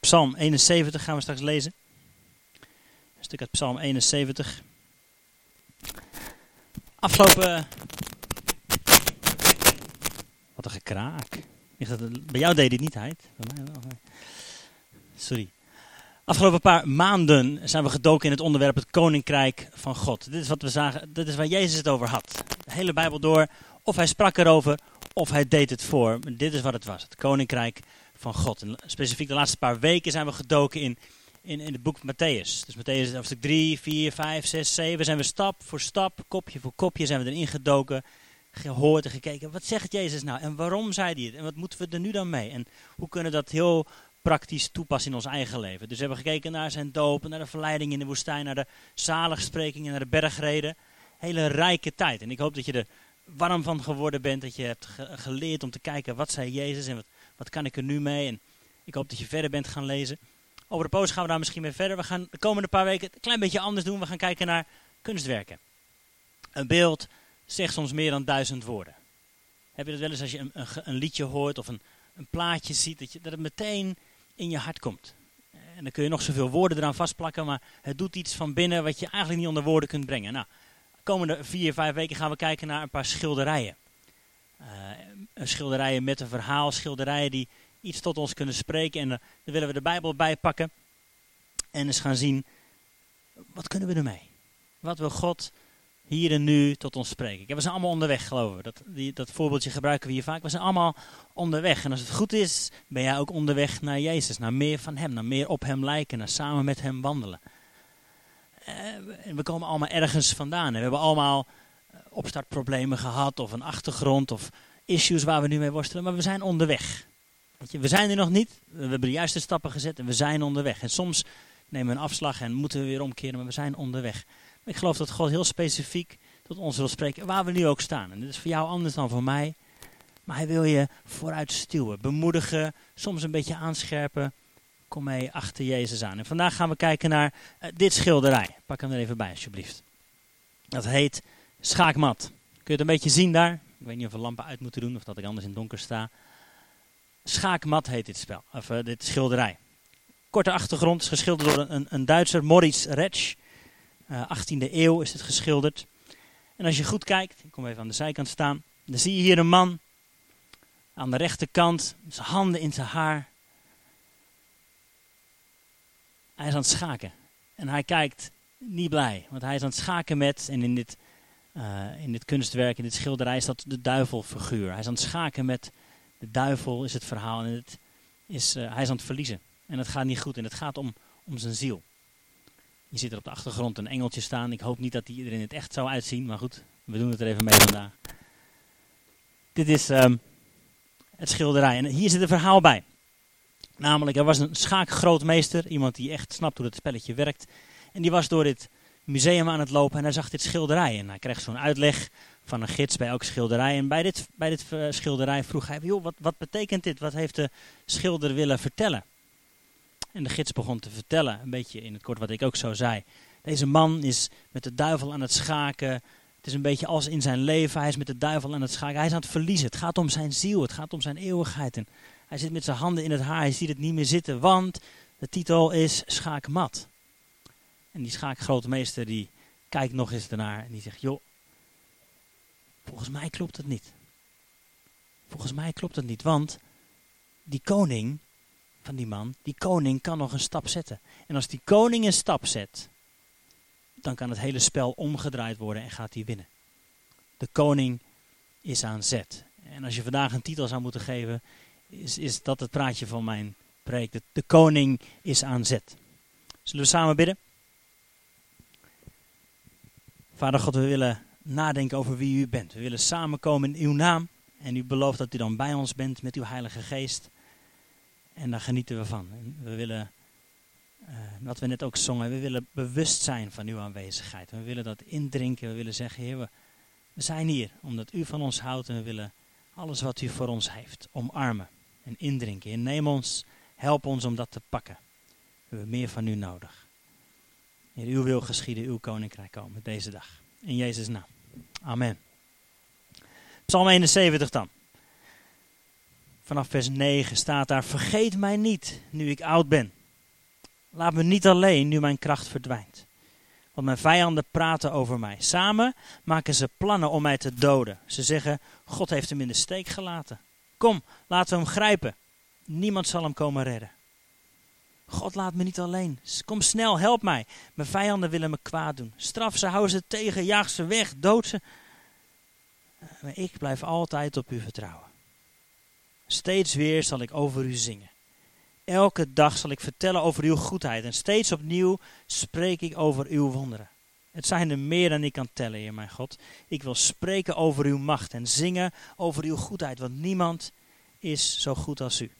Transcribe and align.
Psalm 0.00 0.34
71 0.34 1.04
gaan 1.04 1.14
we 1.14 1.20
straks 1.20 1.40
lezen. 1.40 1.74
Een 3.18 3.24
stuk 3.24 3.40
uit 3.40 3.50
Psalm 3.50 3.78
71. 3.78 4.62
Afgelopen. 6.94 7.66
Wat 10.54 10.64
een 10.64 10.70
gekraak. 10.70 11.28
Bij 12.26 12.40
jou 12.40 12.54
deed 12.54 12.70
dit 12.70 12.80
niet, 12.80 12.94
Heid. 12.94 13.28
Sorry. 15.16 15.48
Afgelopen 16.24 16.60
paar 16.60 16.88
maanden 16.88 17.68
zijn 17.68 17.84
we 17.84 17.90
gedoken 17.90 18.24
in 18.24 18.30
het 18.30 18.40
onderwerp 18.40 18.74
het 18.74 18.90
Koninkrijk 18.90 19.68
van 19.72 19.96
God. 19.96 20.32
Dit 20.32 20.42
is 20.42 20.48
wat 20.48 20.62
we 20.62 20.68
zagen, 20.68 21.12
dit 21.12 21.28
is 21.28 21.36
waar 21.36 21.46
Jezus 21.46 21.76
het 21.76 21.88
over 21.88 22.08
had. 22.08 22.44
De 22.64 22.72
hele 22.72 22.92
Bijbel 22.92 23.20
door. 23.20 23.46
Of 23.82 23.96
hij 23.96 24.06
sprak 24.06 24.38
erover, 24.38 24.78
of 25.12 25.30
hij 25.30 25.48
deed 25.48 25.70
het 25.70 25.82
voor. 25.82 26.18
Dit 26.36 26.54
is 26.54 26.60
wat 26.60 26.72
het 26.72 26.84
was, 26.84 27.02
het 27.02 27.14
Koninkrijk 27.14 27.80
van 28.18 28.34
God. 28.34 28.62
En 28.62 28.76
specifiek 28.86 29.28
de 29.28 29.34
laatste 29.34 29.56
paar 29.56 29.78
weken 29.78 30.12
zijn 30.12 30.26
we 30.26 30.32
gedoken 30.32 30.80
in, 30.80 30.98
in, 31.42 31.60
in 31.60 31.72
het 31.72 31.82
boek 31.82 31.98
Matthäus. 31.98 32.64
Dus 32.66 32.76
Matthäus 32.76 33.14
hoofdstuk 33.14 33.40
3, 33.40 33.80
4, 33.80 34.12
5, 34.12 34.46
6, 34.46 34.74
7 34.74 35.04
zijn 35.04 35.16
we 35.16 35.22
stap 35.22 35.62
voor 35.62 35.80
stap, 35.80 36.20
kopje 36.28 36.60
voor 36.60 36.72
kopje 36.72 37.06
zijn 37.06 37.24
we 37.24 37.30
erin 37.30 37.46
gedoken. 37.46 38.02
Gehoord 38.50 39.04
en 39.04 39.10
gekeken, 39.10 39.50
wat 39.50 39.64
zegt 39.64 39.92
Jezus 39.92 40.22
nou 40.22 40.40
en 40.40 40.56
waarom 40.56 40.92
zei 40.92 41.14
hij 41.14 41.24
het 41.24 41.34
en 41.34 41.42
wat 41.42 41.54
moeten 41.54 41.78
we 41.78 41.86
er 41.90 42.00
nu 42.00 42.10
dan 42.10 42.30
mee? 42.30 42.50
En 42.50 42.66
hoe 42.96 43.08
kunnen 43.08 43.30
we 43.30 43.36
dat 43.36 43.50
heel 43.50 43.86
praktisch 44.22 44.68
toepassen 44.68 45.10
in 45.10 45.16
ons 45.16 45.26
eigen 45.26 45.60
leven? 45.60 45.88
Dus 45.88 45.98
we 45.98 46.04
hebben 46.04 46.24
gekeken 46.24 46.52
naar 46.52 46.70
zijn 46.70 46.92
doop, 46.92 47.28
naar 47.28 47.38
de 47.38 47.46
verleiding 47.46 47.92
in 47.92 47.98
de 47.98 48.04
woestijn, 48.04 48.44
naar 48.44 48.54
de 48.54 48.66
zaligsprekingen, 48.94 49.90
naar 49.90 50.00
de 50.00 50.06
bergreden. 50.06 50.76
Hele 51.18 51.46
rijke 51.46 51.94
tijd. 51.94 52.22
En 52.22 52.30
ik 52.30 52.38
hoop 52.38 52.54
dat 52.54 52.64
je 52.64 52.72
er 52.72 52.86
warm 53.24 53.62
van 53.62 53.82
geworden 53.82 54.22
bent, 54.22 54.42
dat 54.42 54.56
je 54.56 54.62
hebt 54.62 54.88
geleerd 54.96 55.62
om 55.62 55.70
te 55.70 55.80
kijken 55.80 56.16
wat 56.16 56.30
zei 56.30 56.50
Jezus 56.50 56.86
en 56.86 56.94
wat, 56.94 57.06
wat 57.38 57.50
kan 57.50 57.66
ik 57.66 57.76
er 57.76 57.82
nu 57.82 58.00
mee? 58.00 58.28
En 58.28 58.40
ik 58.84 58.94
hoop 58.94 59.08
dat 59.08 59.18
je 59.18 59.26
verder 59.26 59.50
bent 59.50 59.68
gaan 59.68 59.84
lezen. 59.84 60.18
Over 60.68 60.84
de 60.84 60.96
poos 60.96 61.10
gaan 61.10 61.22
we 61.22 61.28
daar 61.28 61.38
misschien 61.38 61.62
mee 61.62 61.72
verder. 61.72 61.96
We 61.96 62.02
gaan 62.02 62.26
de 62.30 62.38
komende 62.38 62.68
paar 62.68 62.84
weken 62.84 63.08
een 63.12 63.20
klein 63.20 63.40
beetje 63.40 63.60
anders 63.60 63.86
doen. 63.86 64.00
We 64.00 64.06
gaan 64.06 64.16
kijken 64.16 64.46
naar 64.46 64.66
kunstwerken. 65.02 65.58
Een 66.52 66.66
beeld 66.66 67.06
zegt 67.46 67.72
soms 67.72 67.92
meer 67.92 68.10
dan 68.10 68.24
duizend 68.24 68.64
woorden. 68.64 68.94
Heb 69.72 69.86
je 69.86 69.92
dat 69.92 70.00
wel 70.00 70.10
eens 70.10 70.20
als 70.20 70.30
je 70.30 70.38
een, 70.38 70.50
een, 70.52 70.66
een 70.84 70.94
liedje 70.94 71.24
hoort 71.24 71.58
of 71.58 71.68
een, 71.68 71.80
een 72.16 72.26
plaatje 72.30 72.74
ziet, 72.74 72.98
dat, 72.98 73.12
je, 73.12 73.20
dat 73.20 73.32
het 73.32 73.40
meteen 73.40 73.96
in 74.34 74.50
je 74.50 74.58
hart 74.58 74.78
komt. 74.78 75.14
En 75.76 75.82
dan 75.82 75.92
kun 75.92 76.02
je 76.02 76.08
nog 76.08 76.22
zoveel 76.22 76.50
woorden 76.50 76.78
eraan 76.78 76.94
vastplakken, 76.94 77.46
maar 77.46 77.62
het 77.82 77.98
doet 77.98 78.16
iets 78.16 78.34
van 78.34 78.54
binnen 78.54 78.84
wat 78.84 78.98
je 78.98 79.06
eigenlijk 79.06 79.38
niet 79.38 79.48
onder 79.48 79.62
woorden 79.62 79.88
kunt 79.88 80.06
brengen. 80.06 80.32
Nou, 80.32 80.46
de 80.96 81.02
komende 81.02 81.44
vier, 81.44 81.72
vijf 81.72 81.94
weken 81.94 82.16
gaan 82.16 82.30
we 82.30 82.36
kijken 82.36 82.66
naar 82.66 82.82
een 82.82 82.90
paar 82.90 83.04
schilderijen. 83.04 83.76
Uh, 84.60 84.66
schilderijen 85.34 86.04
met 86.04 86.20
een 86.20 86.28
verhaal, 86.28 86.72
schilderijen 86.72 87.30
die 87.30 87.48
iets 87.80 88.00
tot 88.00 88.18
ons 88.18 88.34
kunnen 88.34 88.54
spreken. 88.54 89.00
En 89.00 89.10
uh, 89.10 89.16
dan 89.44 89.54
willen 89.54 89.68
we 89.68 89.74
de 89.74 89.82
Bijbel 89.82 90.14
bijpakken 90.14 90.70
en 91.70 91.86
eens 91.86 92.00
gaan 92.00 92.16
zien, 92.16 92.44
wat 93.54 93.68
kunnen 93.68 93.88
we 93.88 93.94
ermee? 93.94 94.30
Wat 94.80 94.98
wil 94.98 95.10
God 95.10 95.52
hier 96.06 96.32
en 96.32 96.44
nu 96.44 96.74
tot 96.74 96.96
ons 96.96 97.08
spreken? 97.08 97.54
We 97.54 97.60
zijn 97.60 97.72
allemaal 97.72 97.92
onderweg, 97.92 98.28
geloven 98.28 98.62
dat, 98.62 98.82
dat 99.14 99.30
voorbeeldje 99.30 99.70
gebruiken 99.70 100.08
we 100.08 100.14
hier 100.14 100.22
vaak. 100.22 100.42
We 100.42 100.48
zijn 100.48 100.62
allemaal 100.62 100.96
onderweg. 101.32 101.84
En 101.84 101.90
als 101.90 102.00
het 102.00 102.10
goed 102.10 102.32
is, 102.32 102.70
ben 102.86 103.02
jij 103.02 103.18
ook 103.18 103.30
onderweg 103.30 103.80
naar 103.80 104.00
Jezus. 104.00 104.38
Naar 104.38 104.52
meer 104.52 104.78
van 104.78 104.96
Hem, 104.96 105.12
naar 105.12 105.24
meer 105.24 105.48
op 105.48 105.62
Hem 105.62 105.84
lijken, 105.84 106.18
naar 106.18 106.28
samen 106.28 106.64
met 106.64 106.80
Hem 106.80 107.00
wandelen. 107.00 107.40
En 109.24 109.36
we 109.36 109.42
komen 109.42 109.68
allemaal 109.68 109.88
ergens 109.88 110.32
vandaan. 110.32 110.66
En 110.66 110.72
we 110.72 110.80
hebben 110.80 111.00
allemaal 111.00 111.46
opstartproblemen 112.18 112.98
gehad, 112.98 113.40
of 113.40 113.52
een 113.52 113.62
achtergrond, 113.62 114.30
of 114.30 114.48
issues 114.84 115.22
waar 115.22 115.42
we 115.42 115.48
nu 115.48 115.58
mee 115.58 115.70
worstelen, 115.70 116.04
maar 116.04 116.14
we 116.14 116.22
zijn 116.22 116.42
onderweg. 116.42 117.06
Je, 117.70 117.78
we 117.78 117.88
zijn 117.88 118.10
er 118.10 118.16
nog 118.16 118.30
niet, 118.30 118.50
we 118.70 118.80
hebben 118.80 119.00
de 119.00 119.10
juiste 119.10 119.40
stappen 119.40 119.70
gezet 119.70 119.98
en 119.98 120.06
we 120.06 120.12
zijn 120.12 120.42
onderweg. 120.42 120.82
En 120.82 120.90
soms 120.90 121.24
nemen 121.68 121.88
we 121.88 121.92
een 121.92 122.06
afslag 122.06 122.40
en 122.40 122.52
moeten 122.52 122.80
we 122.80 122.86
weer 122.86 123.00
omkeren, 123.00 123.36
maar 123.36 123.46
we 123.46 123.52
zijn 123.52 123.76
onderweg. 123.76 124.24
Ik 124.64 124.76
geloof 124.76 124.96
dat 124.96 125.10
God 125.10 125.30
heel 125.30 125.44
specifiek 125.44 126.18
tot 126.42 126.58
ons 126.58 126.76
wil 126.76 126.88
spreken, 126.88 127.26
waar 127.26 127.44
we 127.44 127.52
nu 127.52 127.66
ook 127.66 127.80
staan. 127.80 128.12
En 128.12 128.20
dit 128.20 128.28
is 128.28 128.38
voor 128.38 128.50
jou 128.50 128.68
anders 128.68 128.94
dan 128.94 129.08
voor 129.08 129.22
mij, 129.22 129.54
maar 130.24 130.36
hij 130.36 130.46
wil 130.46 130.64
je 130.64 130.88
vooruit 131.04 131.52
stuwen, 131.52 132.00
bemoedigen, 132.00 132.74
soms 132.94 133.22
een 133.22 133.30
beetje 133.30 133.56
aanscherpen. 133.56 134.32
Kom 134.88 135.04
mee 135.04 135.32
achter 135.32 135.64
Jezus 135.64 136.02
aan. 136.02 136.18
En 136.18 136.26
vandaag 136.26 136.56
gaan 136.56 136.68
we 136.68 136.76
kijken 136.76 137.10
naar 137.10 137.34
uh, 137.34 137.68
dit 137.74 137.92
schilderij. 137.92 138.56
Pak 138.66 138.80
hem 138.80 138.92
er 138.92 138.98
even 138.98 139.16
bij, 139.16 139.30
alsjeblieft. 139.30 139.82
Dat 140.68 140.86
heet 140.86 141.22
Schaakmat. 141.60 142.18
Kun 142.18 142.62
je 142.64 142.72
het 142.72 142.80
een 142.80 142.86
beetje 142.86 143.10
zien 143.10 143.32
daar? 143.32 143.52
Ik 143.52 143.86
weet 143.86 143.96
niet 143.96 144.06
of 144.06 144.12
we 144.12 144.18
lampen 144.18 144.44
uit 144.44 144.60
moeten 144.60 144.80
doen 144.80 144.96
of 144.96 145.04
dat 145.04 145.18
ik 145.18 145.24
anders 145.24 145.42
in 145.42 145.50
het 145.50 145.58
donker 145.58 145.78
sta. 145.78 146.10
Schaakmat 147.24 147.86
heet 147.86 148.06
dit 148.06 148.16
spel, 148.16 148.44
of 148.52 148.70
uh, 148.70 148.84
dit 148.84 149.04
schilderij. 149.04 149.58
Korte 150.30 150.52
achtergrond, 150.52 151.02
is 151.02 151.08
geschilderd 151.08 151.54
door 151.54 151.66
een, 151.68 151.86
een 151.88 152.04
Duitser, 152.04 152.44
Moritz 152.44 152.86
Retsch. 152.86 153.34
Uh, 154.10 154.30
18e 154.36 154.72
eeuw 154.72 155.00
is 155.00 155.12
het 155.12 155.22
geschilderd. 155.22 155.86
En 156.56 156.64
als 156.64 156.76
je 156.76 156.84
goed 156.84 157.04
kijkt, 157.04 157.44
ik 157.44 157.50
kom 157.50 157.66
even 157.66 157.80
aan 157.80 157.88
de 157.88 157.94
zijkant 157.94 158.28
staan, 158.28 158.62
dan 158.84 158.98
zie 158.98 159.16
je 159.16 159.22
hier 159.22 159.38
een 159.38 159.48
man 159.48 159.78
aan 160.94 161.10
de 161.10 161.16
rechterkant, 161.16 161.96
zijn 162.08 162.26
handen 162.26 162.60
in 162.60 162.72
zijn 162.72 162.86
haar. 162.86 163.28
Hij 166.34 166.46
is 166.46 166.52
aan 166.52 166.60
het 166.60 166.70
schaken. 166.70 167.12
En 167.54 167.68
hij 167.68 167.82
kijkt 167.82 168.30
niet 168.58 168.90
blij, 168.90 169.26
want 169.30 169.42
hij 169.42 169.54
is 169.54 169.62
aan 169.62 169.68
het 169.68 169.78
schaken 169.78 170.18
met, 170.18 170.48
en 170.50 170.62
in 170.62 170.74
dit 170.74 170.96
uh, 171.58 172.02
in 172.02 172.12
dit 172.12 172.24
kunstwerk, 172.24 172.78
in 172.78 172.84
dit 172.84 172.94
schilderij, 172.94 173.36
is 173.36 173.44
dat 173.44 173.64
de 173.66 173.80
duivelfiguur. 173.80 174.70
Hij 174.70 174.78
is 174.78 174.86
aan 174.86 174.92
het 174.92 175.02
schaken 175.02 175.44
met 175.44 175.72
de 176.18 176.30
duivel, 176.30 176.84
is 176.84 176.92
het 176.92 177.04
verhaal. 177.04 177.44
En 177.44 177.52
het 177.52 177.78
is, 178.26 178.56
uh, 178.56 178.74
hij 178.74 178.82
is 178.82 178.88
aan 178.88 178.96
het 178.96 179.04
verliezen. 179.04 179.40
En 179.66 179.78
het 179.78 179.88
gaat 179.88 180.04
niet 180.04 180.20
goed. 180.20 180.36
En 180.36 180.44
het 180.44 180.54
gaat 180.54 180.78
om, 180.78 180.94
om 181.24 181.38
zijn 181.38 181.54
ziel. 181.54 181.82
Je 182.88 182.98
ziet 182.98 183.12
er 183.12 183.18
op 183.18 183.24
de 183.24 183.30
achtergrond 183.30 183.78
een 183.78 183.86
engeltje 183.86 184.20
staan. 184.20 184.52
Ik 184.52 184.60
hoop 184.60 184.78
niet 184.78 184.92
dat 184.92 185.06
die 185.06 185.26
er 185.26 185.32
in 185.32 185.40
het 185.40 185.52
echt 185.52 185.72
zou 185.72 185.88
uitzien. 185.88 186.26
Maar 186.26 186.38
goed, 186.38 186.62
we 186.84 186.98
doen 186.98 187.10
het 187.10 187.20
er 187.20 187.26
even 187.26 187.44
mee 187.44 187.58
vandaag. 187.58 187.90
Dit 189.52 189.68
is 189.68 189.88
um, 189.88 190.20
het 191.16 191.30
schilderij. 191.30 191.76
En 191.76 191.84
hier 191.84 192.10
zit 192.10 192.20
een 192.20 192.28
verhaal 192.28 192.60
bij. 192.60 192.82
Namelijk, 193.76 194.16
er 194.16 194.24
was 194.24 194.38
een 194.38 194.54
schaakgrootmeester. 194.54 195.66
Iemand 195.66 195.94
die 195.94 196.10
echt 196.10 196.32
snapt 196.32 196.56
hoe 196.56 196.66
het 196.66 196.74
spelletje 196.74 197.14
werkt. 197.14 197.46
En 197.92 198.02
die 198.02 198.10
was 198.10 198.28
door 198.28 198.44
dit 198.44 198.68
museum 199.08 199.48
aan 199.48 199.60
het 199.60 199.70
lopen 199.70 199.98
en 199.98 200.04
hij 200.04 200.12
zag 200.12 200.28
dit 200.28 200.42
schilderij. 200.42 200.98
En 200.98 201.08
hij 201.08 201.18
kreeg 201.18 201.40
zo'n 201.40 201.58
uitleg 201.58 202.08
van 202.44 202.62
een 202.62 202.68
gids 202.68 202.96
bij 202.96 203.08
elk 203.08 203.22
schilderij. 203.22 203.76
En 203.76 203.88
bij 203.88 204.02
dit, 204.02 204.28
bij 204.34 204.50
dit 204.50 204.64
uh, 204.72 204.86
schilderij 204.90 205.44
vroeg 205.44 205.66
hij, 205.66 205.78
joh, 205.82 206.02
wat, 206.02 206.14
wat 206.18 206.38
betekent 206.38 206.82
dit? 206.82 207.00
Wat 207.00 207.12
heeft 207.12 207.34
de 207.34 207.50
schilder 207.84 208.34
willen 208.34 208.58
vertellen? 208.58 209.04
En 210.12 210.22
de 210.22 210.30
gids 210.30 210.52
begon 210.52 210.78
te 210.78 210.90
vertellen, 210.90 211.40
een 211.42 211.50
beetje 211.50 211.80
in 211.80 211.92
het 211.92 212.02
kort 212.02 212.18
wat 212.18 212.30
ik 212.30 212.42
ook 212.42 212.56
zo 212.56 212.74
zei. 212.74 213.04
Deze 213.42 213.66
man 213.66 214.02
is 214.02 214.30
met 214.50 214.62
de 214.62 214.74
duivel 214.74 215.12
aan 215.12 215.20
het 215.20 215.32
schaken. 215.32 215.92
Het 216.36 216.46
is 216.46 216.52
een 216.52 216.62
beetje 216.62 216.86
als 216.86 217.06
in 217.06 217.22
zijn 217.22 217.38
leven. 217.38 217.80
Hij 217.80 217.88
is 217.88 217.96
met 217.96 218.06
de 218.06 218.18
duivel 218.18 218.54
aan 218.54 218.60
het 218.60 218.72
schaken. 218.72 218.96
Hij 218.96 219.06
is 219.06 219.12
aan 219.12 219.20
het 219.20 219.30
verliezen. 219.30 219.66
Het 219.66 219.76
gaat 219.76 219.98
om 219.98 220.08
zijn 220.08 220.32
ziel. 220.32 220.62
Het 220.62 220.72
gaat 220.72 220.92
om 220.92 221.00
zijn 221.00 221.16
eeuwigheid. 221.16 221.76
En 221.76 221.86
hij 222.26 222.38
zit 222.38 222.52
met 222.52 222.64
zijn 222.64 222.76
handen 222.76 223.04
in 223.04 223.10
het 223.10 223.20
haar. 223.20 223.40
Hij 223.40 223.52
ziet 223.52 223.68
het 223.68 223.78
niet 223.78 223.94
meer 223.94 224.04
zitten. 224.04 224.40
Want 224.40 224.80
de 225.18 225.28
titel 225.28 225.70
is 225.70 226.02
Schaakmat. 226.06 226.88
En 227.92 228.02
die 228.02 228.10
schaakgrootmeester 228.10 229.04
die 229.06 229.30
kijkt 229.68 229.94
nog 229.94 230.12
eens 230.12 230.28
ernaar 230.28 230.64
en 230.64 230.72
die 230.72 230.80
zegt, 230.80 231.00
joh, 231.00 231.20
volgens 232.84 233.08
mij 233.08 233.30
klopt 233.30 233.56
het 233.56 233.66
niet. 233.66 233.92
Volgens 235.28 235.52
mij 235.52 235.72
klopt 235.72 235.96
het 235.96 236.04
niet, 236.04 236.22
want 236.22 236.58
die 237.42 237.60
koning 237.64 238.18
van 238.82 238.96
die 238.96 239.06
man, 239.06 239.34
die 239.42 239.54
koning 239.58 240.00
kan 240.00 240.18
nog 240.18 240.32
een 240.32 240.40
stap 240.40 240.68
zetten. 240.68 241.00
En 241.26 241.34
als 241.34 241.46
die 241.46 241.60
koning 241.64 242.04
een 242.04 242.12
stap 242.12 242.46
zet, 242.46 242.88
dan 243.94 244.14
kan 244.14 244.30
het 244.30 244.38
hele 244.38 244.58
spel 244.58 244.90
omgedraaid 244.90 245.56
worden 245.56 245.82
en 245.82 245.90
gaat 245.90 246.14
hij 246.14 246.24
winnen. 246.24 246.46
De 247.36 247.48
koning 247.52 248.00
is 248.60 248.84
aan 248.84 249.02
zet. 249.02 249.44
En 249.62 249.84
als 249.84 249.96
je 249.96 250.02
vandaag 250.02 250.32
een 250.32 250.42
titel 250.42 250.68
zou 250.68 250.80
moeten 250.80 251.00
geven, 251.00 251.42
is, 251.86 252.18
is 252.18 252.42
dat 252.42 252.60
het 252.60 252.70
praatje 252.70 253.06
van 253.06 253.24
mijn 253.24 253.54
preek. 253.82 254.12
De, 254.12 254.22
de 254.32 254.42
koning 254.42 255.00
is 255.22 255.44
aan 255.44 255.64
zet. 255.64 255.96
Zullen 256.62 256.84
we 256.84 256.90
samen 256.90 257.16
bidden? 257.16 257.36
Vader 260.38 260.60
God, 260.60 260.74
we 260.74 260.86
willen 260.86 261.22
nadenken 261.42 261.98
over 261.98 262.16
wie 262.16 262.40
u 262.40 262.48
bent. 262.48 262.72
We 262.72 262.80
willen 262.80 262.98
samenkomen 262.98 263.74
in 263.74 263.86
uw 263.86 263.92
naam. 263.92 264.28
En 264.62 264.76
u 264.76 264.84
belooft 264.84 265.18
dat 265.18 265.34
u 265.34 265.38
dan 265.38 265.56
bij 265.56 265.74
ons 265.74 265.94
bent 265.94 266.22
met 266.22 266.36
uw 266.36 266.44
Heilige 266.44 266.80
Geest. 266.80 267.30
En 268.34 268.50
daar 268.50 268.60
genieten 268.60 268.98
we 268.98 269.04
van. 269.04 269.28
We 269.62 269.74
willen, 269.74 270.10
uh, 271.00 271.08
wat 271.40 271.58
we 271.58 271.66
net 271.66 271.82
ook 271.82 271.96
zongen, 271.96 272.30
we 272.30 272.38
willen 272.38 272.66
bewust 272.72 273.22
zijn 273.22 273.52
van 273.52 273.66
uw 273.66 273.78
aanwezigheid. 273.78 274.50
We 274.50 274.62
willen 274.62 274.84
dat 274.84 275.02
indrinken. 275.02 275.68
We 275.68 275.74
willen 275.74 275.94
zeggen, 275.94 276.22
Heer, 276.22 276.38
we, 276.38 276.48
zijn 277.22 277.48
hier 277.48 277.70
omdat 277.80 278.12
u 278.12 278.24
van 278.24 278.42
ons 278.42 278.60
houdt. 278.60 278.88
En 278.88 278.96
we 278.96 279.02
willen 279.02 279.32
alles 279.74 280.00
wat 280.00 280.20
u 280.20 280.28
voor 280.28 280.48
ons 280.48 280.72
heeft 280.72 281.08
omarmen 281.12 281.68
en 282.04 282.14
indrinken. 282.18 282.72
En 282.72 282.82
neem 282.82 283.06
ons, 283.06 283.44
help 283.76 284.06
ons 284.06 284.24
om 284.24 284.34
dat 284.34 284.50
te 284.50 284.60
pakken. 284.68 284.98
We 285.68 285.76
hebben 285.76 285.88
meer 285.88 286.08
van 286.08 286.26
u 286.26 286.34
nodig. 286.34 286.87
Uw 288.06 288.22
wil 288.22 288.40
geschieden, 288.40 288.84
uw 288.84 288.98
koninkrijk 288.98 289.50
komen 289.50 289.80
deze 289.82 290.10
dag. 290.10 290.26
In 290.60 290.76
Jezus' 290.76 291.08
naam. 291.08 291.24
Amen. 291.82 292.18
Psalm 293.64 293.88
71 293.88 294.50
dan. 294.50 294.68
Vanaf 296.42 296.68
vers 296.68 296.88
9 296.88 297.36
staat 297.36 297.68
daar: 297.68 297.84
Vergeet 297.84 298.36
mij 298.36 298.56
niet 298.56 299.00
nu 299.10 299.30
ik 299.30 299.40
oud 299.40 299.68
ben. 299.68 299.92
Laat 300.90 301.12
me 301.12 301.22
niet 301.22 301.46
alleen 301.46 301.88
nu 301.88 302.00
mijn 302.00 302.18
kracht 302.18 302.48
verdwijnt. 302.48 303.06
Want 303.72 303.86
mijn 303.86 303.98
vijanden 303.98 304.44
praten 304.50 304.92
over 304.92 305.18
mij. 305.18 305.36
Samen 305.38 305.94
maken 306.24 306.54
ze 306.54 306.68
plannen 306.76 307.10
om 307.10 307.22
mij 307.22 307.38
te 307.38 307.54
doden. 307.54 307.98
Ze 308.06 308.22
zeggen: 308.22 308.60
God 308.84 309.10
heeft 309.10 309.30
hem 309.30 309.40
in 309.40 309.48
de 309.48 309.54
steek 309.54 309.88
gelaten. 309.88 310.40
Kom, 310.76 311.02
laten 311.26 311.58
we 311.58 311.64
hem 311.64 311.72
grijpen. 311.72 312.16
Niemand 312.64 313.08
zal 313.08 313.22
hem 313.22 313.34
komen 313.34 313.62
redden. 313.62 313.90
God 315.10 315.34
laat 315.34 315.54
me 315.54 315.62
niet 315.62 315.78
alleen. 315.78 316.18
Kom 316.44 316.60
snel, 316.60 316.98
help 316.98 317.22
mij. 317.22 317.46
Mijn 317.74 317.88
vijanden 317.88 318.30
willen 318.30 318.50
me 318.50 318.58
kwaad 318.62 318.96
doen. 318.96 319.12
Straf 319.16 319.56
ze, 319.56 319.66
hou 319.66 319.88
ze 319.88 320.02
tegen, 320.06 320.44
jaag 320.44 320.70
ze 320.70 320.84
weg, 320.84 321.14
dood 321.16 321.46
ze. 321.46 321.60
Maar 323.20 323.38
ik 323.38 323.58
blijf 323.58 323.82
altijd 323.82 324.36
op 324.36 324.50
u 324.50 324.60
vertrouwen. 324.60 325.06
Steeds 326.26 326.74
weer 326.74 327.02
zal 327.02 327.20
ik 327.20 327.34
over 327.34 327.64
u 327.64 327.72
zingen. 327.72 328.10
Elke 328.84 329.32
dag 329.32 329.56
zal 329.58 329.70
ik 329.70 329.80
vertellen 329.80 330.22
over 330.22 330.44
uw 330.44 330.56
goedheid. 330.56 331.04
En 331.04 331.12
steeds 331.12 331.52
opnieuw 331.52 331.98
spreek 332.26 332.80
ik 332.80 332.98
over 332.98 333.26
uw 333.26 333.50
wonderen. 333.50 333.88
Het 334.30 334.46
zijn 334.46 334.70
er 334.70 334.78
meer 334.78 335.08
dan 335.08 335.24
ik 335.24 335.32
kan 335.32 335.48
tellen, 335.52 335.80
Heer 335.80 335.94
mijn 335.94 336.10
God. 336.10 336.38
Ik 336.68 336.82
wil 336.82 336.94
spreken 336.94 337.56
over 337.56 337.84
uw 337.84 337.98
macht 337.98 338.34
en 338.34 338.46
zingen 338.46 338.92
over 339.16 339.44
uw 339.44 339.56
goedheid, 339.56 339.98
want 339.98 340.14
niemand 340.14 340.72
is 341.18 341.60
zo 341.60 341.74
goed 341.74 342.00
als 342.00 342.20
u. 342.20 342.30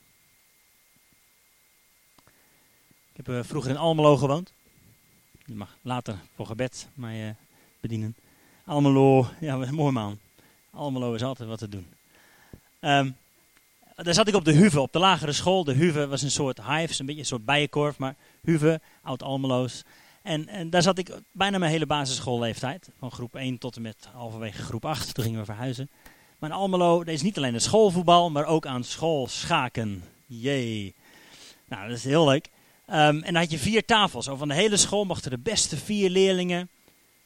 Ik 3.18 3.26
heb 3.26 3.34
uh, 3.34 3.42
vroeger 3.44 3.70
in 3.70 3.76
Almelo 3.76 4.16
gewoond. 4.16 4.52
Je 5.44 5.54
mag 5.54 5.76
later 5.82 6.18
voor 6.34 6.46
gebed 6.46 6.88
mij 6.94 7.26
uh, 7.26 7.30
bedienen. 7.80 8.16
Almelo, 8.64 9.26
ja, 9.40 9.56
mooi 9.70 9.92
man. 9.92 10.18
Almelo 10.70 11.14
is 11.14 11.22
altijd 11.22 11.48
wat 11.48 11.58
te 11.58 11.68
doen. 11.68 11.86
Um, 12.80 13.16
daar 13.94 14.14
zat 14.14 14.28
ik 14.28 14.34
op 14.34 14.44
de 14.44 14.52
Huve, 14.52 14.80
op 14.80 14.92
de 14.92 14.98
lagere 14.98 15.32
school. 15.32 15.64
De 15.64 15.72
Huve 15.72 16.06
was 16.06 16.22
een 16.22 16.30
soort 16.30 16.62
hives, 16.62 16.98
een 16.98 17.06
beetje 17.06 17.20
een 17.20 17.26
soort 17.26 17.44
bijenkorf, 17.44 17.98
maar 17.98 18.14
Huve, 18.40 18.80
oud-Almeloos. 19.02 19.84
En, 20.22 20.48
en, 20.48 20.70
daar 20.70 20.82
zat 20.82 20.98
ik 20.98 21.12
bijna 21.32 21.58
mijn 21.58 21.72
hele 21.72 21.86
basisschoolleeftijd. 21.86 22.90
Van 22.98 23.10
groep 23.10 23.36
1 23.36 23.58
tot 23.58 23.76
en 23.76 23.82
met 23.82 24.08
halverwege 24.12 24.62
groep 24.62 24.84
8. 24.84 25.14
Toen 25.14 25.24
gingen 25.24 25.40
we 25.40 25.44
verhuizen. 25.44 25.90
Maar 26.38 26.50
in 26.50 26.56
Almelo, 26.56 27.04
dat 27.04 27.14
is 27.14 27.22
niet 27.22 27.36
alleen 27.36 27.52
de 27.52 27.58
schoolvoetbal, 27.58 28.30
maar 28.30 28.46
ook 28.46 28.66
aan 28.66 28.84
school 28.84 29.26
schaken. 29.26 30.04
Jee. 30.26 30.94
Nou, 31.64 31.88
dat 31.88 31.96
is 31.96 32.04
heel 32.04 32.24
leuk. 32.24 32.48
Um, 32.90 32.94
en 32.94 33.20
dan 33.20 33.34
had 33.34 33.50
je 33.50 33.58
vier 33.58 33.84
tafels. 33.84 34.26
Over 34.26 34.38
van 34.38 34.48
de 34.48 34.54
hele 34.54 34.76
school 34.76 35.04
mochten 35.04 35.30
de 35.30 35.38
beste 35.38 35.76
vier 35.76 36.10
leerlingen 36.10 36.68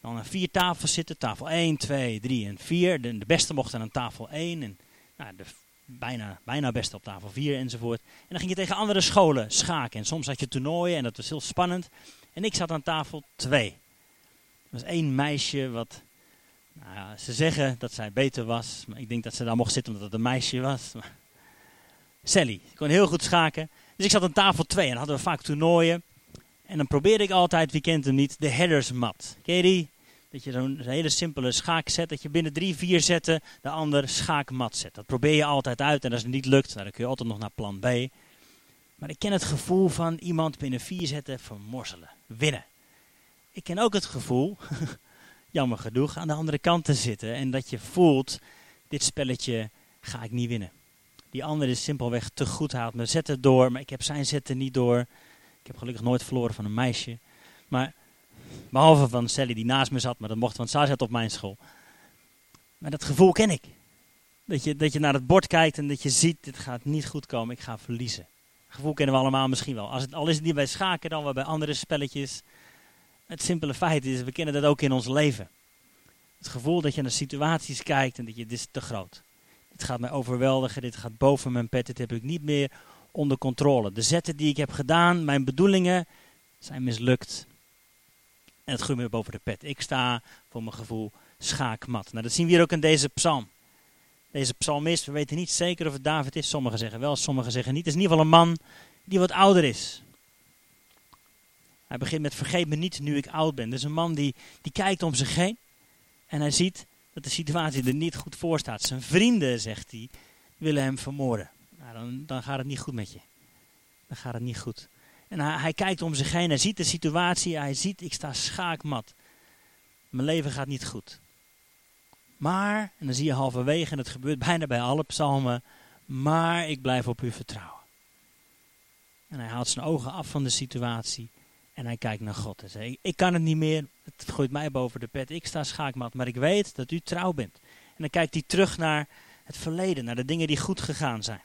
dan 0.01 0.17
aan 0.17 0.25
vier 0.25 0.51
tafels 0.51 0.93
zitten. 0.93 1.19
Tafel 1.19 1.51
1, 1.51 1.77
2, 1.77 2.21
3 2.21 2.47
en 2.47 2.59
4. 2.59 3.01
De, 3.01 3.19
de 3.19 3.27
beste 3.27 3.55
mochten 3.55 3.81
aan 3.81 3.91
tafel 3.91 4.31
1. 4.31 4.63
En 4.63 4.79
nou, 5.17 5.37
de 5.37 5.45
bijna, 5.85 6.41
bijna 6.45 6.73
best 6.73 6.95
op 6.95 7.03
tafel 7.03 7.31
4 7.31 7.57
enzovoort. 7.57 8.01
En 8.01 8.27
dan 8.29 8.39
ging 8.39 8.51
je 8.51 8.57
tegen 8.57 8.77
andere 8.77 9.01
scholen 9.01 9.51
schaken. 9.51 9.99
En 9.99 10.07
soms 10.07 10.27
had 10.27 10.41
je 10.41 10.49
toernooien 10.49 10.97
en 10.97 11.03
dat 11.03 11.17
was 11.17 11.29
heel 11.29 11.41
spannend. 11.41 11.89
En 12.33 12.45
ik 12.45 12.55
zat 12.55 12.71
aan 12.71 12.83
tafel 12.83 13.23
2. 13.37 13.67
Er 13.67 13.75
was 14.71 14.83
één 14.83 15.15
meisje 15.15 15.71
wat, 15.71 16.03
nou 16.73 16.95
ja, 16.95 17.17
ze 17.17 17.33
zeggen 17.33 17.77
dat 17.79 17.93
zij 17.93 18.13
beter 18.13 18.45
was. 18.45 18.85
Maar 18.87 19.01
ik 19.01 19.09
denk 19.09 19.23
dat 19.23 19.35
ze 19.35 19.45
daar 19.45 19.57
mocht 19.57 19.73
zitten 19.73 19.93
omdat 19.93 20.09
het 20.09 20.19
een 20.19 20.27
meisje 20.27 20.61
was. 20.61 20.93
Sally, 22.25 22.61
kon 22.75 22.89
heel 22.89 23.07
goed 23.07 23.23
schaken. 23.23 23.71
Dus 23.97 24.05
ik 24.05 24.11
zat 24.11 24.23
aan 24.23 24.33
tafel 24.33 24.65
2 24.65 24.91
en 24.91 24.97
hadden 24.97 25.17
we 25.17 25.23
vaak 25.23 25.43
toernooien. 25.43 26.03
En 26.67 26.77
dan 26.77 26.87
probeerde 26.87 27.25
ik 27.25 27.31
altijd, 27.31 27.73
wie 27.73 27.81
kent 27.81 28.05
hem 28.05 28.15
niet, 28.15 28.37
de 28.39 28.49
headersmat. 28.49 29.37
Ken 29.43 29.55
je 29.55 29.63
die? 29.63 29.91
Dat 30.31 30.45
je 30.45 30.53
zo'n 30.53 30.81
hele 30.81 31.09
simpele 31.09 31.53
schaak 31.53 31.89
zet, 31.89 32.09
dat 32.09 32.23
je 32.23 32.29
binnen 32.29 32.53
drie, 32.53 32.77
vier 32.77 33.01
zetten 33.01 33.41
de 33.61 33.69
ander 33.69 34.09
schaakmat 34.09 34.77
zet. 34.77 34.95
Dat 34.95 35.07
probeer 35.07 35.35
je 35.35 35.45
altijd 35.45 35.81
uit 35.81 36.05
en 36.05 36.13
als 36.13 36.23
het 36.23 36.31
niet 36.31 36.47
lukt, 36.47 36.75
dan 36.75 36.91
kun 36.91 37.05
je 37.05 37.07
altijd 37.07 37.29
nog 37.29 37.39
naar 37.39 37.51
plan 37.55 37.79
B. 37.79 37.85
Maar 38.95 39.11
ik 39.11 39.19
ken 39.19 39.33
het 39.33 39.45
gevoel 39.45 39.89
van 39.89 40.17
iemand 40.17 40.59
binnen 40.59 40.81
vier 40.81 41.07
zetten 41.07 41.39
vermorzelen, 41.39 42.11
winnen. 42.27 42.65
Ik 43.53 43.65
ken 43.65 43.79
ook 43.79 43.93
het 43.93 44.05
gevoel, 44.05 44.57
jammer 45.51 45.79
genoeg, 45.79 46.17
aan 46.17 46.27
de 46.27 46.35
andere 46.35 46.59
kant 46.59 46.85
te 46.85 46.95
zitten 46.95 47.35
en 47.35 47.51
dat 47.51 47.71
je 47.71 47.79
voelt, 47.79 48.39
dit 48.89 49.03
spelletje 49.03 49.71
ga 50.01 50.23
ik 50.23 50.31
niet 50.31 50.49
winnen. 50.49 50.73
Die 51.33 51.45
ander 51.45 51.69
is 51.69 51.85
simpelweg 51.85 52.29
te 52.35 52.47
goed, 52.47 52.73
haalt 52.73 52.95
me 52.95 53.07
zetten 53.07 53.41
door, 53.41 53.73
maar 53.73 53.81
ik 53.81 53.91
heb 53.91 54.03
zijn 54.03 54.27
zetten 54.27 54.59
niet 54.59 54.75
door. 54.75 54.99
Ik 55.61 55.67
heb 55.67 55.77
gelukkig 55.77 56.03
nooit 56.03 56.25
verloren 56.25 56.55
van 56.55 56.65
een 56.65 56.75
meisje. 56.75 57.19
Maar 57.69 57.95
Behalve 58.71 59.09
van 59.09 59.29
Sally 59.29 59.55
die 59.55 59.65
naast 59.65 59.91
me 59.91 59.99
zat, 59.99 60.19
maar 60.19 60.29
dat 60.29 60.39
mocht, 60.39 60.57
want 60.57 60.71
zij 60.71 60.87
zat 60.87 61.03
op 61.03 61.11
mijn 61.11 61.31
school. 61.31 61.57
Maar 62.79 62.91
dat 62.91 63.05
gevoel 63.05 63.33
ken 63.33 63.51
ik. 63.51 63.65
Dat 64.45 64.65
je, 64.65 64.77
dat 64.77 64.93
je 64.93 64.99
naar 64.99 65.15
het 65.15 65.27
bord 65.27 65.47
kijkt 65.47 65.79
en 65.79 65.89
dat 65.89 66.03
je 66.03 66.11
ziet, 66.11 66.37
dit 66.41 66.59
gaat 66.59 66.85
niet 66.85 67.07
goed 67.07 67.27
komen, 67.27 67.57
ik 67.57 67.63
ga 67.63 67.79
verliezen. 67.79 68.27
Dat 68.67 68.77
gevoel 68.77 68.93
kennen 68.93 69.15
we 69.15 69.21
allemaal 69.21 69.49
misschien 69.49 69.75
wel. 69.75 69.91
Als 69.91 70.03
het, 70.03 70.15
al 70.15 70.29
is 70.29 70.35
het 70.35 70.45
niet 70.45 70.55
bij 70.55 70.67
schaken, 70.67 71.11
dan 71.11 71.25
wel 71.25 71.33
bij 71.33 71.45
andere 71.45 71.75
spelletjes. 71.75 72.43
Het 73.27 73.43
simpele 73.43 73.75
feit 73.75 74.05
is, 74.05 74.23
we 74.23 74.33
kennen 74.33 74.55
dat 74.55 74.65
ook 74.65 74.81
in 74.81 74.93
ons 74.93 75.07
leven. 75.07 75.49
Het 76.39 76.49
gevoel 76.49 76.81
dat 76.81 76.95
je 76.95 77.03
naar 77.03 77.11
situaties 77.11 77.83
kijkt 77.83 78.19
en 78.19 78.25
dat 78.25 78.37
je, 78.37 78.47
dit 78.47 78.59
is 78.59 78.67
te 78.71 78.81
groot. 78.81 79.23
Dit 79.83 79.91
gaat 79.91 80.01
mij 80.01 80.11
overweldigen, 80.11 80.83
dit 80.83 80.97
gaat 80.97 81.19
boven 81.19 81.53
mijn 81.53 81.69
pet, 81.69 81.87
dit 81.87 81.99
heb 81.99 82.13
ik 82.13 82.23
niet 82.23 82.43
meer 82.43 82.71
onder 83.11 83.39
controle. 83.39 83.93
De 83.93 84.03
zetten 84.03 84.37
die 84.37 84.49
ik 84.49 84.57
heb 84.57 84.71
gedaan, 84.71 85.25
mijn 85.25 85.45
bedoelingen 85.45 86.07
zijn 86.59 86.85
mislukt. 86.85 87.47
En 88.65 88.73
het 88.73 88.81
groeit 88.81 88.99
me 88.99 89.09
boven 89.09 89.33
de 89.33 89.41
pet. 89.43 89.65
Ik 89.65 89.81
sta 89.81 90.23
voor 90.51 90.63
mijn 90.63 90.75
gevoel 90.75 91.13
schaakmat. 91.39 92.13
Nou, 92.13 92.23
dat 92.23 92.33
zien 92.33 92.47
we 92.47 92.53
hier 92.53 92.61
ook 92.61 92.73
in 92.73 92.81
deze 92.81 93.09
psalm. 93.09 93.49
Deze 94.31 94.55
psalmist, 94.55 95.07
we 95.07 95.13
weten 95.13 95.37
niet 95.37 95.51
zeker 95.51 95.87
of 95.87 95.93
het 95.93 96.05
David 96.05 96.37
is. 96.37 96.49
Sommigen 96.49 96.79
zeggen 96.79 97.01
wel, 97.01 97.17
sommigen 97.17 97.53
zeggen 97.53 97.75
niet. 97.75 97.85
Het 97.85 97.95
is 97.95 98.01
in 98.01 98.03
ieder 98.03 98.17
geval 98.17 98.33
een 98.33 98.47
man 98.47 98.59
die 99.05 99.19
wat 99.19 99.33
ouder 99.33 99.65
is. 99.65 100.03
Hij 101.87 101.99
begint 101.99 102.23
met 102.23 102.35
vergeet 102.35 102.69
me 102.69 102.77
niet 102.77 103.01
nu 103.01 103.17
ik 103.17 103.27
oud 103.27 103.55
ben. 103.55 103.71
Dus 103.71 103.83
een 103.83 103.93
man 103.93 104.15
die, 104.15 104.35
die 104.61 104.73
kijkt 104.73 105.03
om 105.03 105.15
zich 105.15 105.35
heen. 105.35 105.59
En 106.27 106.41
hij 106.41 106.51
ziet 106.51 106.87
dat 107.13 107.23
de 107.23 107.31
situatie 107.31 107.87
er 107.87 107.95
niet 107.95 108.17
goed 108.17 108.37
voor 108.37 108.59
staat. 108.59 108.83
Zijn 108.83 109.03
vrienden, 109.03 109.61
zegt 109.61 109.91
hij, 109.91 110.09
willen 110.57 110.83
hem 110.83 110.99
vermoorden. 110.99 111.51
Nou, 111.79 111.93
dan, 111.93 112.27
dan 112.27 112.43
gaat 112.43 112.59
het 112.59 112.67
niet 112.67 112.79
goed 112.79 112.95
met 112.95 113.13
je. 113.13 113.21
Dan 114.07 114.17
gaat 114.17 114.35
het 114.35 114.43
niet 114.43 114.59
goed. 114.59 114.89
En 115.29 115.41
hij, 115.41 115.73
kijkt 115.73 116.03
om 116.03 116.15
zich 116.15 116.33
heen, 116.33 116.49
hij 116.49 116.59
ziet 116.59 116.77
de 116.77 116.85
situatie, 116.85 117.59
hij 117.59 117.75
ziet, 117.75 118.01
ik 118.01 118.13
sta 118.13 118.33
schaakmat. 118.33 119.15
Mijn 120.09 120.27
leven 120.27 120.51
gaat 120.51 120.67
niet 120.67 120.87
goed. 120.87 121.21
Maar, 122.37 122.93
en 122.99 123.07
dan 123.07 123.15
zie 123.15 123.25
je 123.25 123.33
halverwege, 123.33 123.93
en 123.93 123.99
het 123.99 124.09
gebeurt 124.09 124.39
bijna 124.49 124.67
bij 124.67 124.81
alle 124.81 125.05
psalmen, 125.05 125.63
maar 126.05 126.69
ik 126.69 126.83
blijf 126.83 127.09
op 127.09 127.23
u 127.23 127.31
vertrouwen. 127.31 127.81
En 129.29 129.39
hij 129.39 129.49
haalt 129.49 129.69
zijn 129.69 129.85
ogen 129.85 130.13
af 130.13 130.27
van 130.27 130.43
de 130.43 130.51
situatie 130.51 131.31
en 131.73 131.87
hij 131.87 131.97
kijkt 131.97 132.23
naar 132.23 132.35
God 132.35 132.63
en 132.63 132.71
zegt, 132.71 132.97
ik 133.03 133.17
kan 133.17 133.33
het 133.33 133.43
niet 133.43 133.57
meer, 133.57 133.87
het 134.05 134.31
gooit 134.31 134.51
mij 134.51 134.71
boven 134.71 135.01
de 135.01 135.07
pet, 135.07 135.31
ik 135.31 135.47
sta 135.47 135.65
schaakmat, 135.65 136.15
maar 136.15 136.27
ik 136.27 136.37
weet 136.37 136.75
dat 136.75 136.91
u 136.91 137.01
trouw 137.01 137.33
bent. 137.33 137.61
En 137.63 137.99
dan 137.99 138.11
kijkt 138.11 138.35
hij 138.35 138.43
terug 138.47 138.79
naar 138.79 139.09
het 139.45 139.57
verleden, 139.57 140.05
naar 140.05 140.17
de 140.17 140.25
dingen 140.25 140.47
die 140.47 140.57
goed 140.57 140.81
gegaan 140.81 141.23
zijn. 141.23 141.43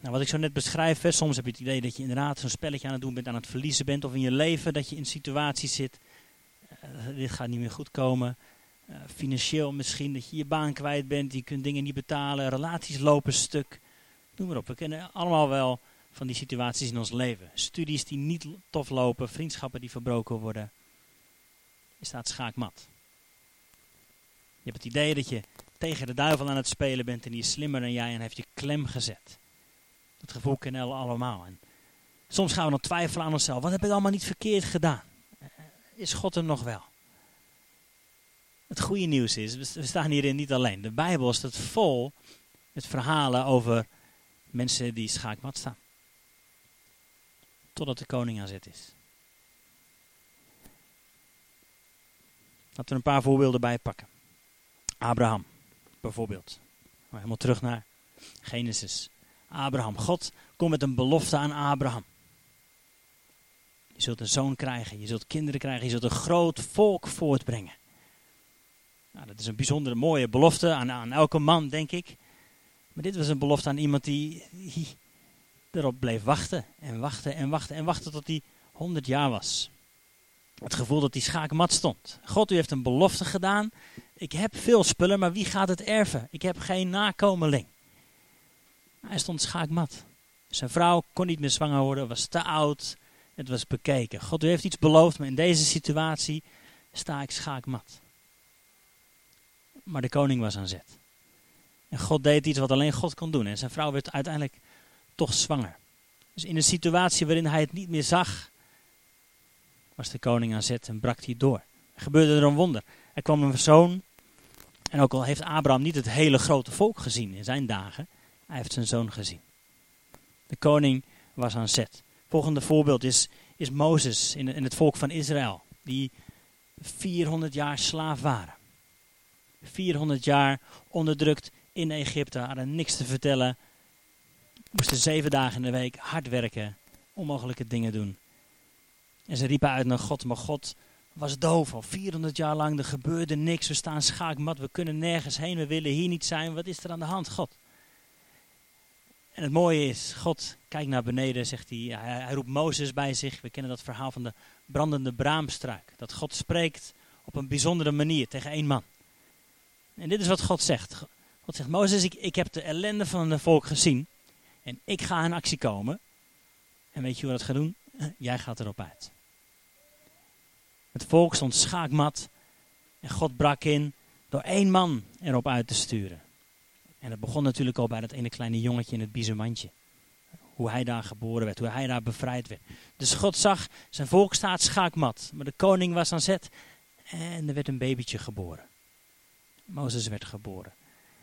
Nou, 0.00 0.12
wat 0.12 0.20
ik 0.20 0.28
zo 0.28 0.36
net 0.36 0.52
beschrijf, 0.52 1.00
hè, 1.00 1.10
soms 1.10 1.36
heb 1.36 1.44
je 1.44 1.50
het 1.50 1.60
idee 1.60 1.80
dat 1.80 1.96
je 1.96 2.02
inderdaad 2.02 2.38
zo'n 2.38 2.50
spelletje 2.50 2.86
aan 2.86 2.92
het 2.92 3.02
doen 3.02 3.14
bent, 3.14 3.28
aan 3.28 3.34
het 3.34 3.46
verliezen 3.46 3.86
bent, 3.86 4.04
of 4.04 4.14
in 4.14 4.20
je 4.20 4.30
leven 4.30 4.72
dat 4.72 4.88
je 4.88 4.96
in 4.96 5.06
situaties 5.06 5.74
zit, 5.74 5.98
uh, 6.84 7.16
dit 7.16 7.30
gaat 7.30 7.48
niet 7.48 7.60
meer 7.60 7.70
goed 7.70 7.90
komen. 7.90 8.36
Uh, 8.90 8.96
financieel 9.14 9.72
misschien, 9.72 10.12
dat 10.12 10.30
je 10.30 10.36
je 10.36 10.44
baan 10.44 10.72
kwijt 10.72 11.08
bent, 11.08 11.32
je 11.32 11.42
kunt 11.42 11.64
dingen 11.64 11.84
niet 11.84 11.94
betalen, 11.94 12.48
relaties 12.48 12.98
lopen 12.98 13.32
stuk. 13.32 13.80
Noem 14.36 14.48
maar 14.48 14.56
op, 14.56 14.66
we 14.66 14.74
kennen 14.74 15.12
allemaal 15.12 15.48
wel 15.48 15.80
van 16.12 16.26
die 16.26 16.36
situaties 16.36 16.90
in 16.90 16.98
ons 16.98 17.10
leven. 17.10 17.50
Studies 17.54 18.04
die 18.04 18.18
niet 18.18 18.46
tof 18.70 18.88
lopen, 18.88 19.28
vriendschappen 19.28 19.80
die 19.80 19.90
verbroken 19.90 20.36
worden. 20.36 20.70
Je 21.98 22.06
staat 22.06 22.28
schaakmat. 22.28 22.88
Je 24.62 24.70
hebt 24.70 24.76
het 24.76 24.92
idee 24.92 25.14
dat 25.14 25.28
je 25.28 25.42
tegen 25.78 26.06
de 26.06 26.14
duivel 26.14 26.48
aan 26.48 26.56
het 26.56 26.68
spelen 26.68 27.04
bent 27.04 27.24
en 27.24 27.30
die 27.30 27.40
is 27.40 27.50
slimmer 27.50 27.80
dan 27.80 27.92
jij 27.92 28.14
en 28.14 28.20
heeft 28.20 28.36
je 28.36 28.46
klem 28.54 28.86
gezet. 28.86 29.38
Dat 30.18 30.32
gevoel 30.32 30.56
kennen 30.56 30.88
we 30.88 30.94
allemaal. 30.94 31.46
En 31.46 31.58
soms 32.28 32.52
gaan 32.52 32.64
we 32.64 32.70
dan 32.70 32.80
twijfelen 32.80 33.26
aan 33.26 33.32
onszelf. 33.32 33.62
Wat 33.62 33.72
heb 33.72 33.84
ik 33.84 33.90
allemaal 33.90 34.10
niet 34.10 34.24
verkeerd 34.24 34.64
gedaan? 34.64 35.02
Is 35.94 36.12
God 36.12 36.36
er 36.36 36.44
nog 36.44 36.62
wel? 36.62 36.82
Het 38.66 38.80
goede 38.80 39.04
nieuws 39.04 39.36
is, 39.36 39.74
we 39.74 39.86
staan 39.86 40.10
hierin 40.10 40.36
niet 40.36 40.52
alleen. 40.52 40.80
De 40.80 40.90
Bijbel 40.90 41.32
staat 41.32 41.56
vol 41.56 42.12
met 42.72 42.86
verhalen 42.86 43.44
over 43.44 43.86
mensen 44.44 44.94
die 44.94 45.08
schaakmat 45.08 45.58
staan. 45.58 45.76
Totdat 47.72 47.98
de 47.98 48.06
koning 48.06 48.40
aan 48.40 48.48
zet 48.48 48.66
is. 48.66 48.92
Laten 52.68 52.84
we 52.88 52.94
een 52.94 53.02
paar 53.02 53.22
voorbeelden 53.22 53.60
bij 53.60 53.78
pakken. 53.78 54.06
Abraham, 54.98 55.44
bijvoorbeeld. 56.00 56.60
Helemaal 57.10 57.36
terug 57.36 57.62
naar 57.62 57.84
Genesis 58.40 59.08
Abraham. 59.48 59.98
God 59.98 60.32
komt 60.56 60.70
met 60.70 60.82
een 60.82 60.94
belofte 60.94 61.36
aan 61.36 61.52
Abraham. 61.52 62.04
Je 63.92 64.02
zult 64.02 64.20
een 64.20 64.28
zoon 64.28 64.56
krijgen, 64.56 65.00
je 65.00 65.06
zult 65.06 65.26
kinderen 65.26 65.60
krijgen, 65.60 65.84
je 65.84 65.90
zult 65.90 66.02
een 66.02 66.10
groot 66.10 66.60
volk 66.60 67.06
voortbrengen. 67.06 67.72
Nou, 69.10 69.26
dat 69.26 69.40
is 69.40 69.46
een 69.46 69.56
bijzondere 69.56 69.94
mooie 69.94 70.28
belofte 70.28 70.72
aan, 70.72 70.90
aan 70.90 71.12
elke 71.12 71.38
man, 71.38 71.68
denk 71.68 71.92
ik. 71.92 72.16
Maar 72.92 73.02
dit 73.02 73.16
was 73.16 73.28
een 73.28 73.38
belofte 73.38 73.68
aan 73.68 73.76
iemand 73.76 74.04
die, 74.04 74.44
die 74.50 74.86
erop 75.70 76.00
bleef 76.00 76.22
wachten 76.22 76.64
en 76.78 77.00
wachten 77.00 77.34
en 77.34 77.48
wachten 77.48 77.76
en 77.76 77.84
wachten 77.84 78.12
tot 78.12 78.26
hij 78.26 78.42
100 78.72 79.06
jaar 79.06 79.30
was. 79.30 79.70
Het 80.54 80.74
gevoel 80.74 81.00
dat 81.00 81.12
die 81.12 81.22
schaakmat 81.22 81.72
stond. 81.72 82.20
God, 82.24 82.50
u 82.50 82.54
heeft 82.54 82.70
een 82.70 82.82
belofte 82.82 83.24
gedaan. 83.24 83.70
Ik 84.14 84.32
heb 84.32 84.56
veel 84.56 84.84
spullen, 84.84 85.18
maar 85.18 85.32
wie 85.32 85.44
gaat 85.44 85.68
het 85.68 85.82
erven? 85.82 86.28
Ik 86.30 86.42
heb 86.42 86.58
geen 86.58 86.90
nakomeling. 86.90 87.66
Hij 89.06 89.18
stond 89.18 89.40
schaakmat. 89.42 90.04
Zijn 90.48 90.70
vrouw 90.70 91.02
kon 91.12 91.26
niet 91.26 91.40
meer 91.40 91.50
zwanger 91.50 91.80
worden, 91.80 92.08
was 92.08 92.26
te 92.26 92.44
oud. 92.44 92.96
Het 93.34 93.48
was 93.48 93.66
bekeken. 93.66 94.20
God, 94.20 94.44
u 94.44 94.48
heeft 94.48 94.64
iets 94.64 94.78
beloofd, 94.78 95.18
maar 95.18 95.28
in 95.28 95.34
deze 95.34 95.64
situatie 95.64 96.42
sta 96.92 97.22
ik 97.22 97.30
schaakmat. 97.30 98.00
Maar 99.82 100.02
de 100.02 100.08
koning 100.08 100.40
was 100.40 100.56
aan 100.56 100.68
zet. 100.68 100.98
En 101.88 101.98
God 101.98 102.22
deed 102.22 102.46
iets 102.46 102.58
wat 102.58 102.70
alleen 102.70 102.92
God 102.92 103.14
kon 103.14 103.30
doen. 103.30 103.46
En 103.46 103.58
zijn 103.58 103.70
vrouw 103.70 103.92
werd 103.92 104.12
uiteindelijk 104.12 104.58
toch 105.20 105.34
zwanger. 105.34 105.76
Dus 106.34 106.44
in 106.44 106.56
een 106.56 106.62
situatie 106.62 107.26
waarin 107.26 107.46
hij 107.46 107.60
het 107.60 107.72
niet 107.72 107.88
meer 107.88 108.02
zag, 108.02 108.50
was 109.94 110.10
de 110.10 110.18
koning 110.18 110.54
aan 110.54 110.62
zet 110.62 110.88
en 110.88 111.00
brak 111.00 111.24
hij 111.24 111.34
door. 111.36 111.62
Er 111.94 112.02
gebeurde 112.02 112.36
er 112.36 112.42
een 112.42 112.54
wonder. 112.54 112.82
Er 113.14 113.22
kwam 113.22 113.42
een 113.42 113.58
zoon. 113.58 114.02
En 114.90 115.00
ook 115.00 115.12
al 115.12 115.24
heeft 115.24 115.42
Abraham 115.42 115.82
niet 115.82 115.94
het 115.94 116.10
hele 116.10 116.38
grote 116.38 116.70
volk 116.70 116.98
gezien 116.98 117.34
in 117.34 117.44
zijn 117.44 117.66
dagen, 117.66 118.08
hij 118.46 118.56
heeft 118.56 118.72
zijn 118.72 118.86
zoon 118.86 119.12
gezien. 119.12 119.40
De 120.46 120.56
koning 120.56 121.04
was 121.34 121.56
aan 121.56 121.68
zet. 121.68 122.02
Volgende 122.28 122.60
voorbeeld 122.60 123.04
is, 123.04 123.28
is 123.56 123.70
Mozes 123.70 124.36
in, 124.36 124.48
in 124.48 124.64
het 124.64 124.74
volk 124.74 124.96
van 124.96 125.10
Israël, 125.10 125.62
die 125.82 126.10
400 126.80 127.54
jaar 127.54 127.78
slaaf 127.78 128.20
waren. 128.20 128.54
400 129.62 130.24
jaar 130.24 130.60
onderdrukt 130.88 131.50
in 131.72 131.90
Egypte, 131.90 132.38
hadden 132.38 132.74
niks 132.74 132.96
te 132.96 133.04
vertellen, 133.04 133.56
moesten 134.70 134.96
zeven 134.96 135.30
dagen 135.30 135.56
in 135.56 135.72
de 135.72 135.78
week 135.78 135.96
hard 135.96 136.28
werken, 136.28 136.76
onmogelijke 137.12 137.66
dingen 137.66 137.92
doen. 137.92 138.16
En 139.26 139.36
ze 139.36 139.46
riepen 139.46 139.70
uit 139.70 139.86
naar 139.86 139.98
God, 139.98 140.24
maar 140.24 140.36
God 140.36 140.74
was 141.12 141.38
doof 141.38 141.74
al 141.74 141.82
400 141.82 142.36
jaar 142.36 142.56
lang, 142.56 142.78
er 142.78 142.84
gebeurde 142.84 143.36
niks, 143.36 143.68
we 143.68 143.74
staan 143.74 144.02
schaakmat, 144.02 144.58
we 144.58 144.68
kunnen 144.72 144.98
nergens 144.98 145.36
heen, 145.36 145.56
we 145.56 145.66
willen 145.66 145.90
hier 145.90 146.08
niet 146.08 146.24
zijn, 146.24 146.54
wat 146.54 146.66
is 146.66 146.84
er 146.84 146.90
aan 146.90 146.98
de 146.98 147.04
hand, 147.04 147.28
God? 147.30 147.50
En 149.40 149.42
het 149.42 149.52
mooie 149.52 149.86
is, 149.86 150.12
God 150.16 150.56
kijkt 150.68 150.88
naar 150.88 151.02
beneden, 151.02 151.46
zegt 151.46 151.70
hij, 151.70 151.78
hij, 151.78 152.34
roept 152.34 152.48
Mozes 152.48 152.92
bij 152.92 153.14
zich. 153.14 153.40
We 153.40 153.50
kennen 153.50 153.72
dat 153.72 153.82
verhaal 153.82 154.12
van 154.12 154.22
de 154.22 154.32
brandende 154.66 155.12
braamstruik. 155.12 155.92
Dat 155.96 156.12
God 156.12 156.34
spreekt 156.34 156.92
op 157.24 157.36
een 157.36 157.48
bijzondere 157.48 157.90
manier 157.90 158.28
tegen 158.28 158.50
één 158.50 158.66
man. 158.66 158.82
En 159.94 160.08
dit 160.08 160.20
is 160.20 160.26
wat 160.26 160.42
God 160.42 160.62
zegt. 160.62 161.04
God 161.44 161.56
zegt, 161.56 161.68
Mozes, 161.68 162.02
ik, 162.02 162.14
ik 162.14 162.34
heb 162.34 162.52
de 162.52 162.62
ellende 162.62 163.06
van 163.06 163.30
het 163.30 163.40
volk 163.40 163.66
gezien. 163.66 164.06
En 164.62 164.80
ik 164.84 165.02
ga 165.02 165.24
in 165.24 165.32
actie 165.32 165.58
komen. 165.58 166.00
En 166.92 167.02
weet 167.02 167.18
je 167.18 167.26
hoe 167.26 167.36
dat 167.36 167.42
gaat 167.42 167.56
doen? 167.56 167.76
Jij 168.18 168.38
gaat 168.38 168.60
erop 168.60 168.80
uit. 168.80 169.10
Het 170.92 171.04
volk 171.04 171.34
stond 171.34 171.54
schaakmat. 171.54 172.28
En 173.00 173.10
God 173.10 173.36
brak 173.36 173.64
in 173.64 173.94
door 174.28 174.40
één 174.40 174.70
man 174.70 175.02
erop 175.20 175.46
uit 175.46 175.66
te 175.66 175.74
sturen. 175.74 176.20
En 176.98 177.10
dat 177.10 177.20
begon 177.20 177.42
natuurlijk 177.42 177.78
al 177.78 177.86
bij 177.86 178.00
dat 178.00 178.12
ene 178.12 178.28
kleine 178.28 178.60
jongetje 178.60 178.94
in 178.94 179.00
het 179.00 179.12
biezenmandje. 179.12 179.70
Hoe 180.54 180.70
hij 180.70 180.84
daar 180.84 181.02
geboren 181.02 181.44
werd, 181.44 181.58
hoe 181.58 181.68
hij 181.68 181.86
daar 181.86 182.02
bevrijd 182.02 182.48
werd. 182.48 182.60
Dus 182.96 183.14
God 183.14 183.36
zag, 183.36 183.66
zijn 183.90 184.08
volk 184.08 184.34
staat 184.34 184.60
schaakmat. 184.60 185.30
Maar 185.34 185.44
de 185.44 185.52
koning 185.56 185.94
was 185.94 186.12
aan 186.12 186.20
zet. 186.20 186.48
En 187.10 187.48
er 187.48 187.54
werd 187.54 187.68
een 187.68 187.78
babytje 187.78 188.18
geboren. 188.18 188.68
Mozes 189.64 190.08
werd 190.08 190.24
geboren. 190.24 190.72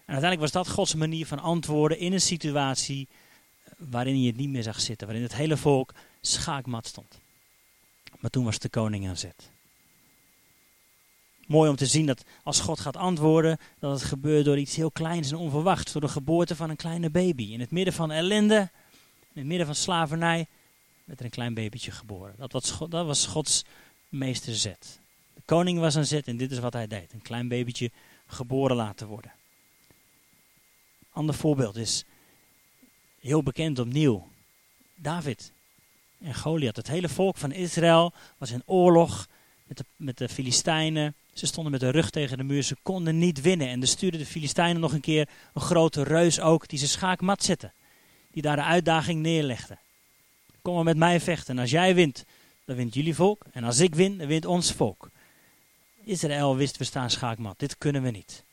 En 0.05 0.13
uiteindelijk 0.13 0.41
was 0.41 0.63
dat 0.63 0.73
Gods 0.73 0.95
manier 0.95 1.25
van 1.25 1.39
antwoorden 1.39 1.99
in 1.99 2.13
een 2.13 2.21
situatie 2.21 3.07
waarin 3.77 4.15
hij 4.15 4.25
het 4.25 4.35
niet 4.35 4.49
meer 4.49 4.63
zag 4.63 4.79
zitten. 4.79 5.07
Waarin 5.07 5.25
het 5.25 5.35
hele 5.35 5.57
volk 5.57 5.93
schaakmat 6.21 6.87
stond. 6.87 7.19
Maar 8.19 8.29
toen 8.29 8.45
was 8.45 8.59
de 8.59 8.69
koning 8.69 9.07
aan 9.07 9.17
zet. 9.17 9.51
Mooi 11.47 11.69
om 11.69 11.75
te 11.75 11.85
zien 11.85 12.05
dat 12.05 12.23
als 12.43 12.59
God 12.59 12.79
gaat 12.79 12.97
antwoorden, 12.97 13.57
dat 13.79 13.99
het 13.99 14.09
gebeurt 14.09 14.45
door 14.45 14.57
iets 14.57 14.75
heel 14.75 14.91
kleins 14.91 15.31
en 15.31 15.37
onverwachts. 15.37 15.91
Door 15.91 16.01
de 16.01 16.07
geboorte 16.07 16.55
van 16.55 16.69
een 16.69 16.75
kleine 16.75 17.09
baby. 17.09 17.51
In 17.51 17.59
het 17.59 17.71
midden 17.71 17.93
van 17.93 18.11
ellende, 18.11 18.69
in 19.33 19.41
het 19.41 19.45
midden 19.45 19.65
van 19.65 19.75
slavernij, 19.75 20.47
werd 21.03 21.19
er 21.19 21.25
een 21.25 21.31
klein 21.31 21.53
babytje 21.53 21.91
geboren. 21.91 22.33
Dat 22.37 22.51
was, 22.51 22.77
dat 22.89 23.05
was 23.05 23.25
Gods 23.25 23.63
meesterzet. 24.09 24.99
De 25.33 25.41
koning 25.45 25.79
was 25.79 25.95
aan 25.95 26.05
zet 26.05 26.27
en 26.27 26.37
dit 26.37 26.51
is 26.51 26.59
wat 26.59 26.73
hij 26.73 26.87
deed. 26.87 27.13
Een 27.13 27.21
klein 27.21 27.47
babytje 27.47 27.91
geboren 28.27 28.75
laten 28.75 29.07
worden. 29.07 29.31
Ander 31.11 31.35
voorbeeld 31.35 31.75
is 31.75 32.05
heel 33.19 33.43
bekend 33.43 33.79
opnieuw. 33.79 34.27
David 34.95 35.51
en 36.21 36.35
Goliath. 36.35 36.75
Het 36.75 36.87
hele 36.87 37.09
volk 37.09 37.37
van 37.37 37.51
Israël 37.51 38.13
was 38.37 38.51
in 38.51 38.61
oorlog 38.65 39.27
met 39.63 39.77
de, 39.77 39.85
met 39.95 40.17
de 40.17 40.29
Filistijnen. 40.29 41.15
Ze 41.33 41.45
stonden 41.45 41.71
met 41.71 41.81
de 41.81 41.89
rug 41.89 42.09
tegen 42.09 42.37
de 42.37 42.43
muur. 42.43 42.63
Ze 42.63 42.75
konden 42.81 43.17
niet 43.17 43.41
winnen. 43.41 43.67
En 43.67 43.79
dan 43.79 43.89
stuurden 43.89 44.19
de 44.19 44.25
Filistijnen 44.25 44.81
nog 44.81 44.93
een 44.93 45.01
keer 45.01 45.29
een 45.53 45.61
grote 45.61 46.03
reus 46.03 46.39
ook. 46.39 46.67
Die 46.67 46.79
ze 46.79 46.87
schaakmat 46.87 47.43
zetten. 47.43 47.73
Die 48.31 48.41
daar 48.41 48.55
de 48.55 48.63
uitdaging 48.63 49.21
neerlegde. 49.21 49.77
Kom 50.61 50.75
maar 50.75 50.83
met 50.83 50.97
mij 50.97 51.19
vechten. 51.19 51.55
En 51.55 51.61
als 51.61 51.71
jij 51.71 51.95
wint, 51.95 52.25
dan 52.65 52.75
wint 52.75 52.93
jullie 52.93 53.15
volk. 53.15 53.45
En 53.51 53.63
als 53.63 53.79
ik 53.79 53.95
win, 53.95 54.17
dan 54.17 54.27
wint 54.27 54.45
ons 54.45 54.71
volk. 54.71 55.09
Israël 56.03 56.55
wist, 56.55 56.77
we 56.77 56.83
staan 56.83 57.09
schaakmat. 57.09 57.59
Dit 57.59 57.77
kunnen 57.77 58.03
we 58.03 58.09
niet. 58.09 58.43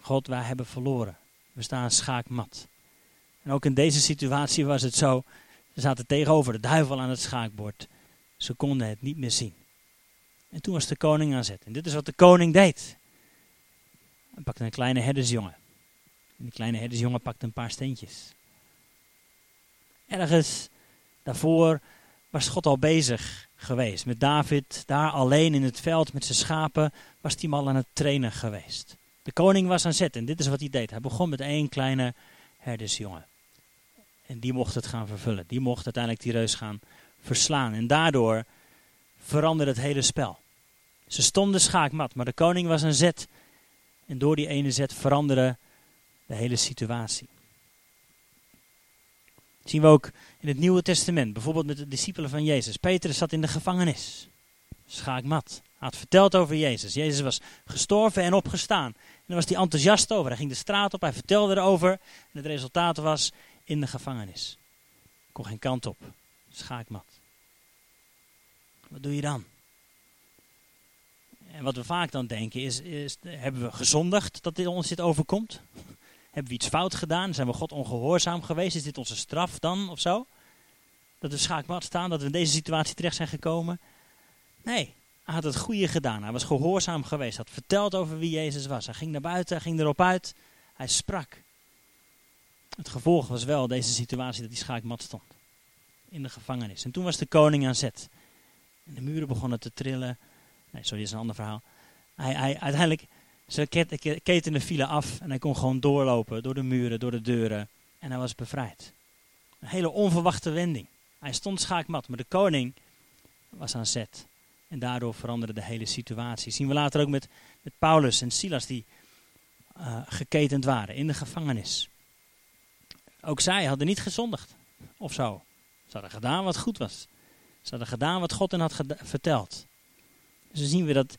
God, 0.00 0.26
wij 0.26 0.42
hebben 0.42 0.66
verloren. 0.66 1.18
We 1.52 1.62
staan 1.62 1.90
schaakmat. 1.90 2.68
En 3.46 3.52
ook 3.52 3.64
in 3.64 3.74
deze 3.74 4.00
situatie 4.00 4.66
was 4.66 4.82
het 4.82 4.94
zo. 4.94 5.22
Ze 5.74 5.80
zaten 5.80 6.06
tegenover 6.06 6.52
de 6.52 6.60
duivel 6.60 7.00
aan 7.00 7.08
het 7.08 7.20
schaakbord. 7.20 7.88
Ze 8.36 8.54
konden 8.54 8.88
het 8.88 9.02
niet 9.02 9.16
meer 9.16 9.30
zien. 9.30 9.54
En 10.50 10.60
toen 10.60 10.74
was 10.74 10.86
de 10.86 10.96
koning 10.96 11.34
aan 11.34 11.44
zet. 11.44 11.64
En 11.64 11.72
dit 11.72 11.86
is 11.86 11.94
wat 11.94 12.06
de 12.06 12.12
koning 12.12 12.52
deed. 12.52 12.96
Hij 14.34 14.42
pakte 14.42 14.64
een 14.64 14.70
kleine 14.70 15.00
herdersjongen. 15.00 15.54
En 16.38 16.44
die 16.44 16.52
kleine 16.52 16.78
herdersjongen 16.78 17.20
pakte 17.20 17.44
een 17.44 17.52
paar 17.52 17.70
steentjes. 17.70 18.32
Ergens 20.06 20.68
daarvoor 21.22 21.80
was 22.30 22.48
God 22.48 22.66
al 22.66 22.78
bezig 22.78 23.48
geweest. 23.56 24.06
Met 24.06 24.20
David, 24.20 24.82
daar 24.86 25.10
alleen 25.10 25.54
in 25.54 25.62
het 25.62 25.80
veld 25.80 26.12
met 26.12 26.24
zijn 26.24 26.38
schapen, 26.38 26.92
was 27.20 27.36
hij 27.40 27.50
al 27.50 27.68
aan 27.68 27.76
het 27.76 27.86
trainen 27.92 28.32
geweest. 28.32 28.96
De 29.22 29.32
koning 29.32 29.68
was 29.68 29.86
aan 29.86 29.94
zet 29.94 30.16
en 30.16 30.24
dit 30.24 30.40
is 30.40 30.46
wat 30.46 30.60
hij 30.60 30.68
deed. 30.68 30.90
Hij 30.90 31.00
begon 31.00 31.28
met 31.28 31.40
één 31.40 31.68
kleine 31.68 32.14
herdersjongen. 32.58 33.26
En 34.26 34.38
die 34.38 34.52
mocht 34.52 34.74
het 34.74 34.86
gaan 34.86 35.06
vervullen. 35.06 35.44
Die 35.46 35.60
mocht 35.60 35.84
uiteindelijk 35.84 36.22
die 36.22 36.32
reus 36.32 36.54
gaan 36.54 36.80
verslaan. 37.20 37.72
En 37.72 37.86
daardoor 37.86 38.44
veranderde 39.18 39.72
het 39.72 39.80
hele 39.80 40.02
spel. 40.02 40.38
Ze 41.06 41.22
stonden 41.22 41.60
schaakmat, 41.60 42.14
maar 42.14 42.24
de 42.24 42.32
koning 42.32 42.68
was 42.68 42.82
een 42.82 42.94
zet. 42.94 43.28
En 44.06 44.18
door 44.18 44.36
die 44.36 44.48
ene 44.48 44.70
zet 44.70 44.94
veranderde 44.94 45.56
de 46.26 46.34
hele 46.34 46.56
situatie. 46.56 47.28
Dat 49.62 49.70
zien 49.70 49.80
we 49.80 49.86
ook 49.86 50.10
in 50.40 50.48
het 50.48 50.58
Nieuwe 50.58 50.82
Testament, 50.82 51.32
bijvoorbeeld 51.32 51.66
met 51.66 51.76
de 51.76 51.88
discipelen 51.88 52.30
van 52.30 52.44
Jezus. 52.44 52.76
Petrus 52.76 53.18
zat 53.18 53.32
in 53.32 53.40
de 53.40 53.48
gevangenis, 53.48 54.28
schaakmat. 54.86 55.62
Hij 55.78 55.88
had 55.88 55.96
verteld 55.96 56.34
over 56.34 56.56
Jezus. 56.56 56.94
Jezus 56.94 57.20
was 57.20 57.40
gestorven 57.64 58.22
en 58.22 58.34
opgestaan. 58.34 58.86
En 58.86 59.24
daar 59.26 59.36
was 59.36 59.48
hij 59.48 59.56
enthousiast 59.56 60.12
over. 60.12 60.28
Hij 60.28 60.36
ging 60.36 60.50
de 60.50 60.56
straat 60.56 60.94
op, 60.94 61.00
hij 61.00 61.12
vertelde 61.12 61.54
erover. 61.54 61.90
En 61.90 61.98
het 62.32 62.46
resultaat 62.46 62.96
was 62.96 63.32
in 63.66 63.80
de 63.80 63.86
gevangenis. 63.86 64.58
Kon 65.32 65.46
geen 65.46 65.58
kant 65.58 65.86
op. 65.86 65.96
Schaakmat. 66.50 67.20
Wat 68.88 69.02
doe 69.02 69.14
je 69.14 69.20
dan? 69.20 69.44
En 71.52 71.64
wat 71.64 71.74
we 71.74 71.84
vaak 71.84 72.10
dan 72.10 72.26
denken 72.26 72.60
is, 72.60 72.80
is 72.80 73.16
hebben 73.26 73.62
we 73.62 73.72
gezondigd 73.72 74.42
dat 74.42 74.56
dit 74.56 74.66
ons 74.66 74.88
dit 74.88 75.00
overkomt? 75.00 75.60
Hebben 76.30 76.54
we 76.54 76.58
iets 76.60 76.68
fout 76.68 76.94
gedaan? 76.94 77.34
Zijn 77.34 77.46
we 77.46 77.52
God 77.52 77.72
ongehoorzaam 77.72 78.42
geweest? 78.42 78.76
Is 78.76 78.82
dit 78.82 78.98
onze 78.98 79.16
straf 79.16 79.58
dan 79.58 79.88
of 79.88 80.00
zo? 80.00 80.26
Dat 81.18 81.30
we 81.30 81.36
schaakmat 81.36 81.84
staan, 81.84 82.10
dat 82.10 82.20
we 82.20 82.26
in 82.26 82.32
deze 82.32 82.52
situatie 82.52 82.94
terecht 82.94 83.16
zijn 83.16 83.28
gekomen? 83.28 83.80
Nee, 84.62 84.94
hij 85.24 85.34
had 85.34 85.44
het 85.44 85.56
goede 85.56 85.88
gedaan. 85.88 86.22
Hij 86.22 86.32
was 86.32 86.44
gehoorzaam 86.44 87.04
geweest. 87.04 87.36
Hij 87.36 87.44
had 87.46 87.54
verteld 87.54 87.94
over 87.94 88.18
wie 88.18 88.30
Jezus 88.30 88.66
was. 88.66 88.86
Hij 88.86 88.94
ging 88.94 89.12
naar 89.12 89.20
buiten, 89.20 89.56
hij 89.56 89.64
ging 89.64 89.80
erop 89.80 90.00
uit. 90.00 90.34
Hij 90.74 90.88
sprak. 90.88 91.42
Het 92.76 92.88
gevolg 92.88 93.28
was 93.28 93.44
wel 93.44 93.66
deze 93.66 93.92
situatie 93.92 94.40
dat 94.42 94.50
hij 94.50 94.60
schaakmat 94.60 95.02
stond. 95.02 95.22
In 96.08 96.22
de 96.22 96.28
gevangenis. 96.28 96.84
En 96.84 96.90
toen 96.90 97.04
was 97.04 97.16
de 97.16 97.26
koning 97.26 97.66
aan 97.66 97.74
zet. 97.74 98.08
En 98.84 98.94
de 98.94 99.00
muren 99.00 99.28
begonnen 99.28 99.60
te 99.60 99.72
trillen. 99.74 100.18
Nee, 100.70 100.82
sorry, 100.84 100.98
dat 100.98 101.06
is 101.06 101.12
een 101.12 101.18
ander 101.18 101.34
verhaal. 101.34 101.62
Hij, 102.14 102.34
hij, 102.34 102.58
uiteindelijk, 102.60 103.06
zijn 103.46 103.68
ketenen 104.22 104.60
vielen 104.60 104.88
af 104.88 105.20
en 105.20 105.28
hij 105.28 105.38
kon 105.38 105.56
gewoon 105.56 105.80
doorlopen 105.80 106.42
door 106.42 106.54
de 106.54 106.62
muren, 106.62 107.00
door 107.00 107.10
de 107.10 107.20
deuren. 107.20 107.68
En 107.98 108.10
hij 108.10 108.18
was 108.18 108.34
bevrijd. 108.34 108.92
Een 109.60 109.68
hele 109.68 109.90
onverwachte 109.90 110.50
wending. 110.50 110.86
Hij 111.18 111.32
stond 111.32 111.60
schaakmat, 111.60 112.08
maar 112.08 112.16
de 112.16 112.26
koning 112.28 112.74
was 113.48 113.74
aan 113.74 113.86
zet. 113.86 114.26
En 114.68 114.78
daardoor 114.78 115.14
veranderde 115.14 115.54
de 115.54 115.64
hele 115.64 115.86
situatie. 115.86 116.52
Zien 116.52 116.68
we 116.68 116.74
later 116.74 117.00
ook 117.00 117.08
met, 117.08 117.28
met 117.62 117.72
Paulus 117.78 118.20
en 118.20 118.30
Silas 118.30 118.66
die 118.66 118.84
uh, 119.78 120.02
geketend 120.06 120.64
waren 120.64 120.94
in 120.94 121.06
de 121.06 121.14
gevangenis. 121.14 121.88
Ook 123.20 123.40
zij 123.40 123.64
hadden 123.64 123.86
niet 123.86 124.00
gezondigd. 124.00 124.54
Of 124.96 125.12
zo. 125.12 125.42
Ze 125.86 125.92
hadden 125.92 126.10
gedaan 126.10 126.44
wat 126.44 126.58
goed 126.58 126.78
was. 126.78 127.06
Ze 127.62 127.70
hadden 127.70 127.88
gedaan 127.88 128.20
wat 128.20 128.32
God 128.32 128.50
hen 128.50 128.60
had 128.60 128.80
verteld. 129.02 129.66
Dus 130.50 130.60
dan 130.60 130.68
zien 130.68 130.84
we 130.84 130.92
dat 130.92 131.16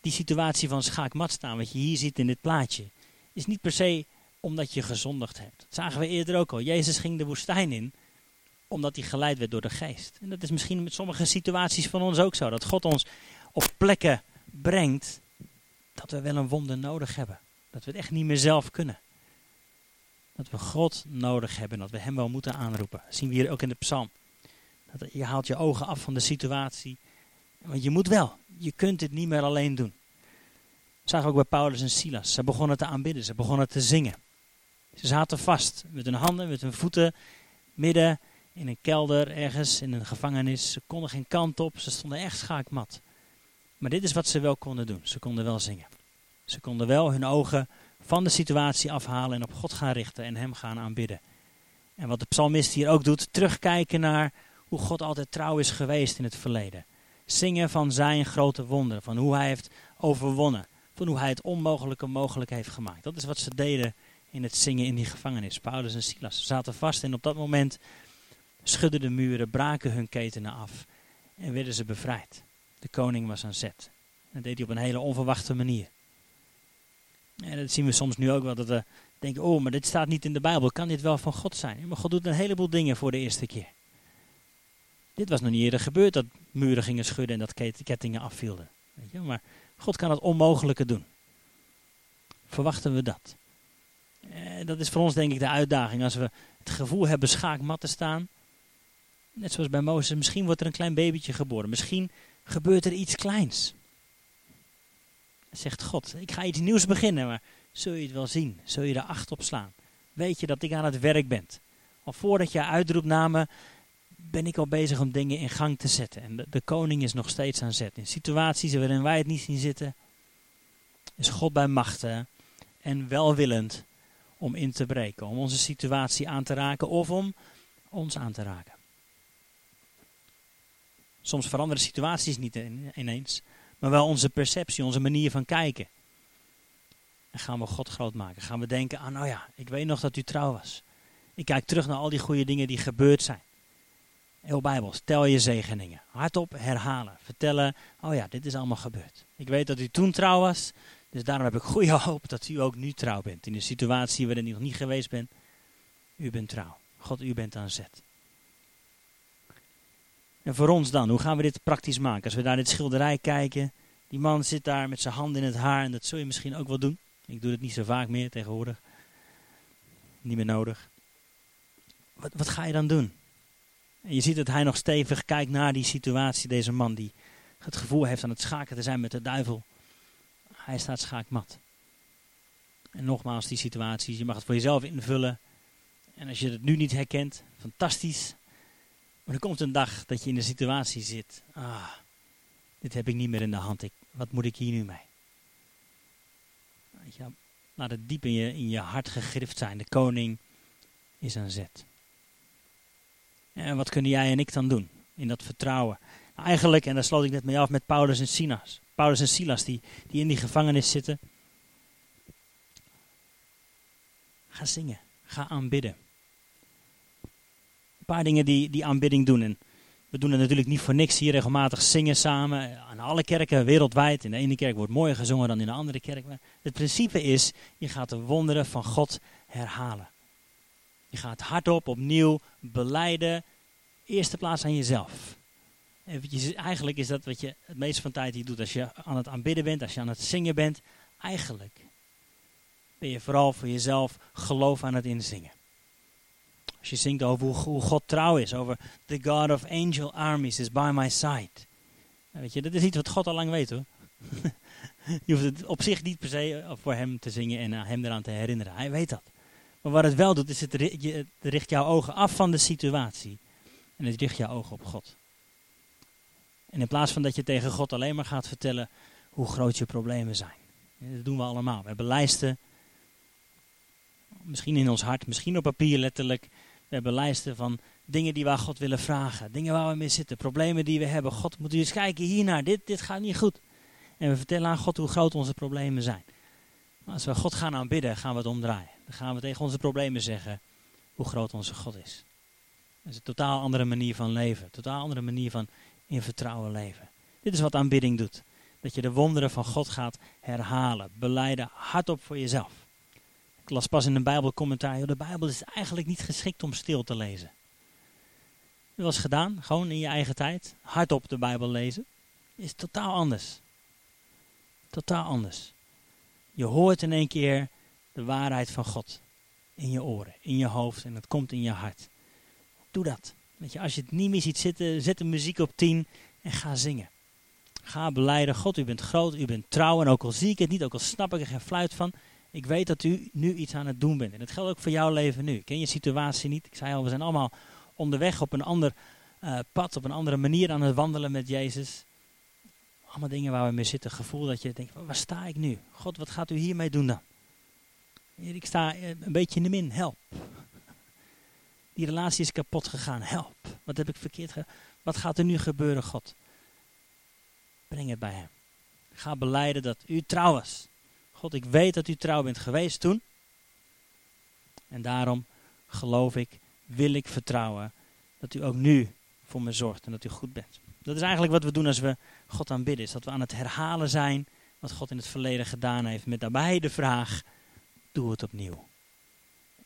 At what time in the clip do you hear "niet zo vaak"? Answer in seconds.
167.60-168.08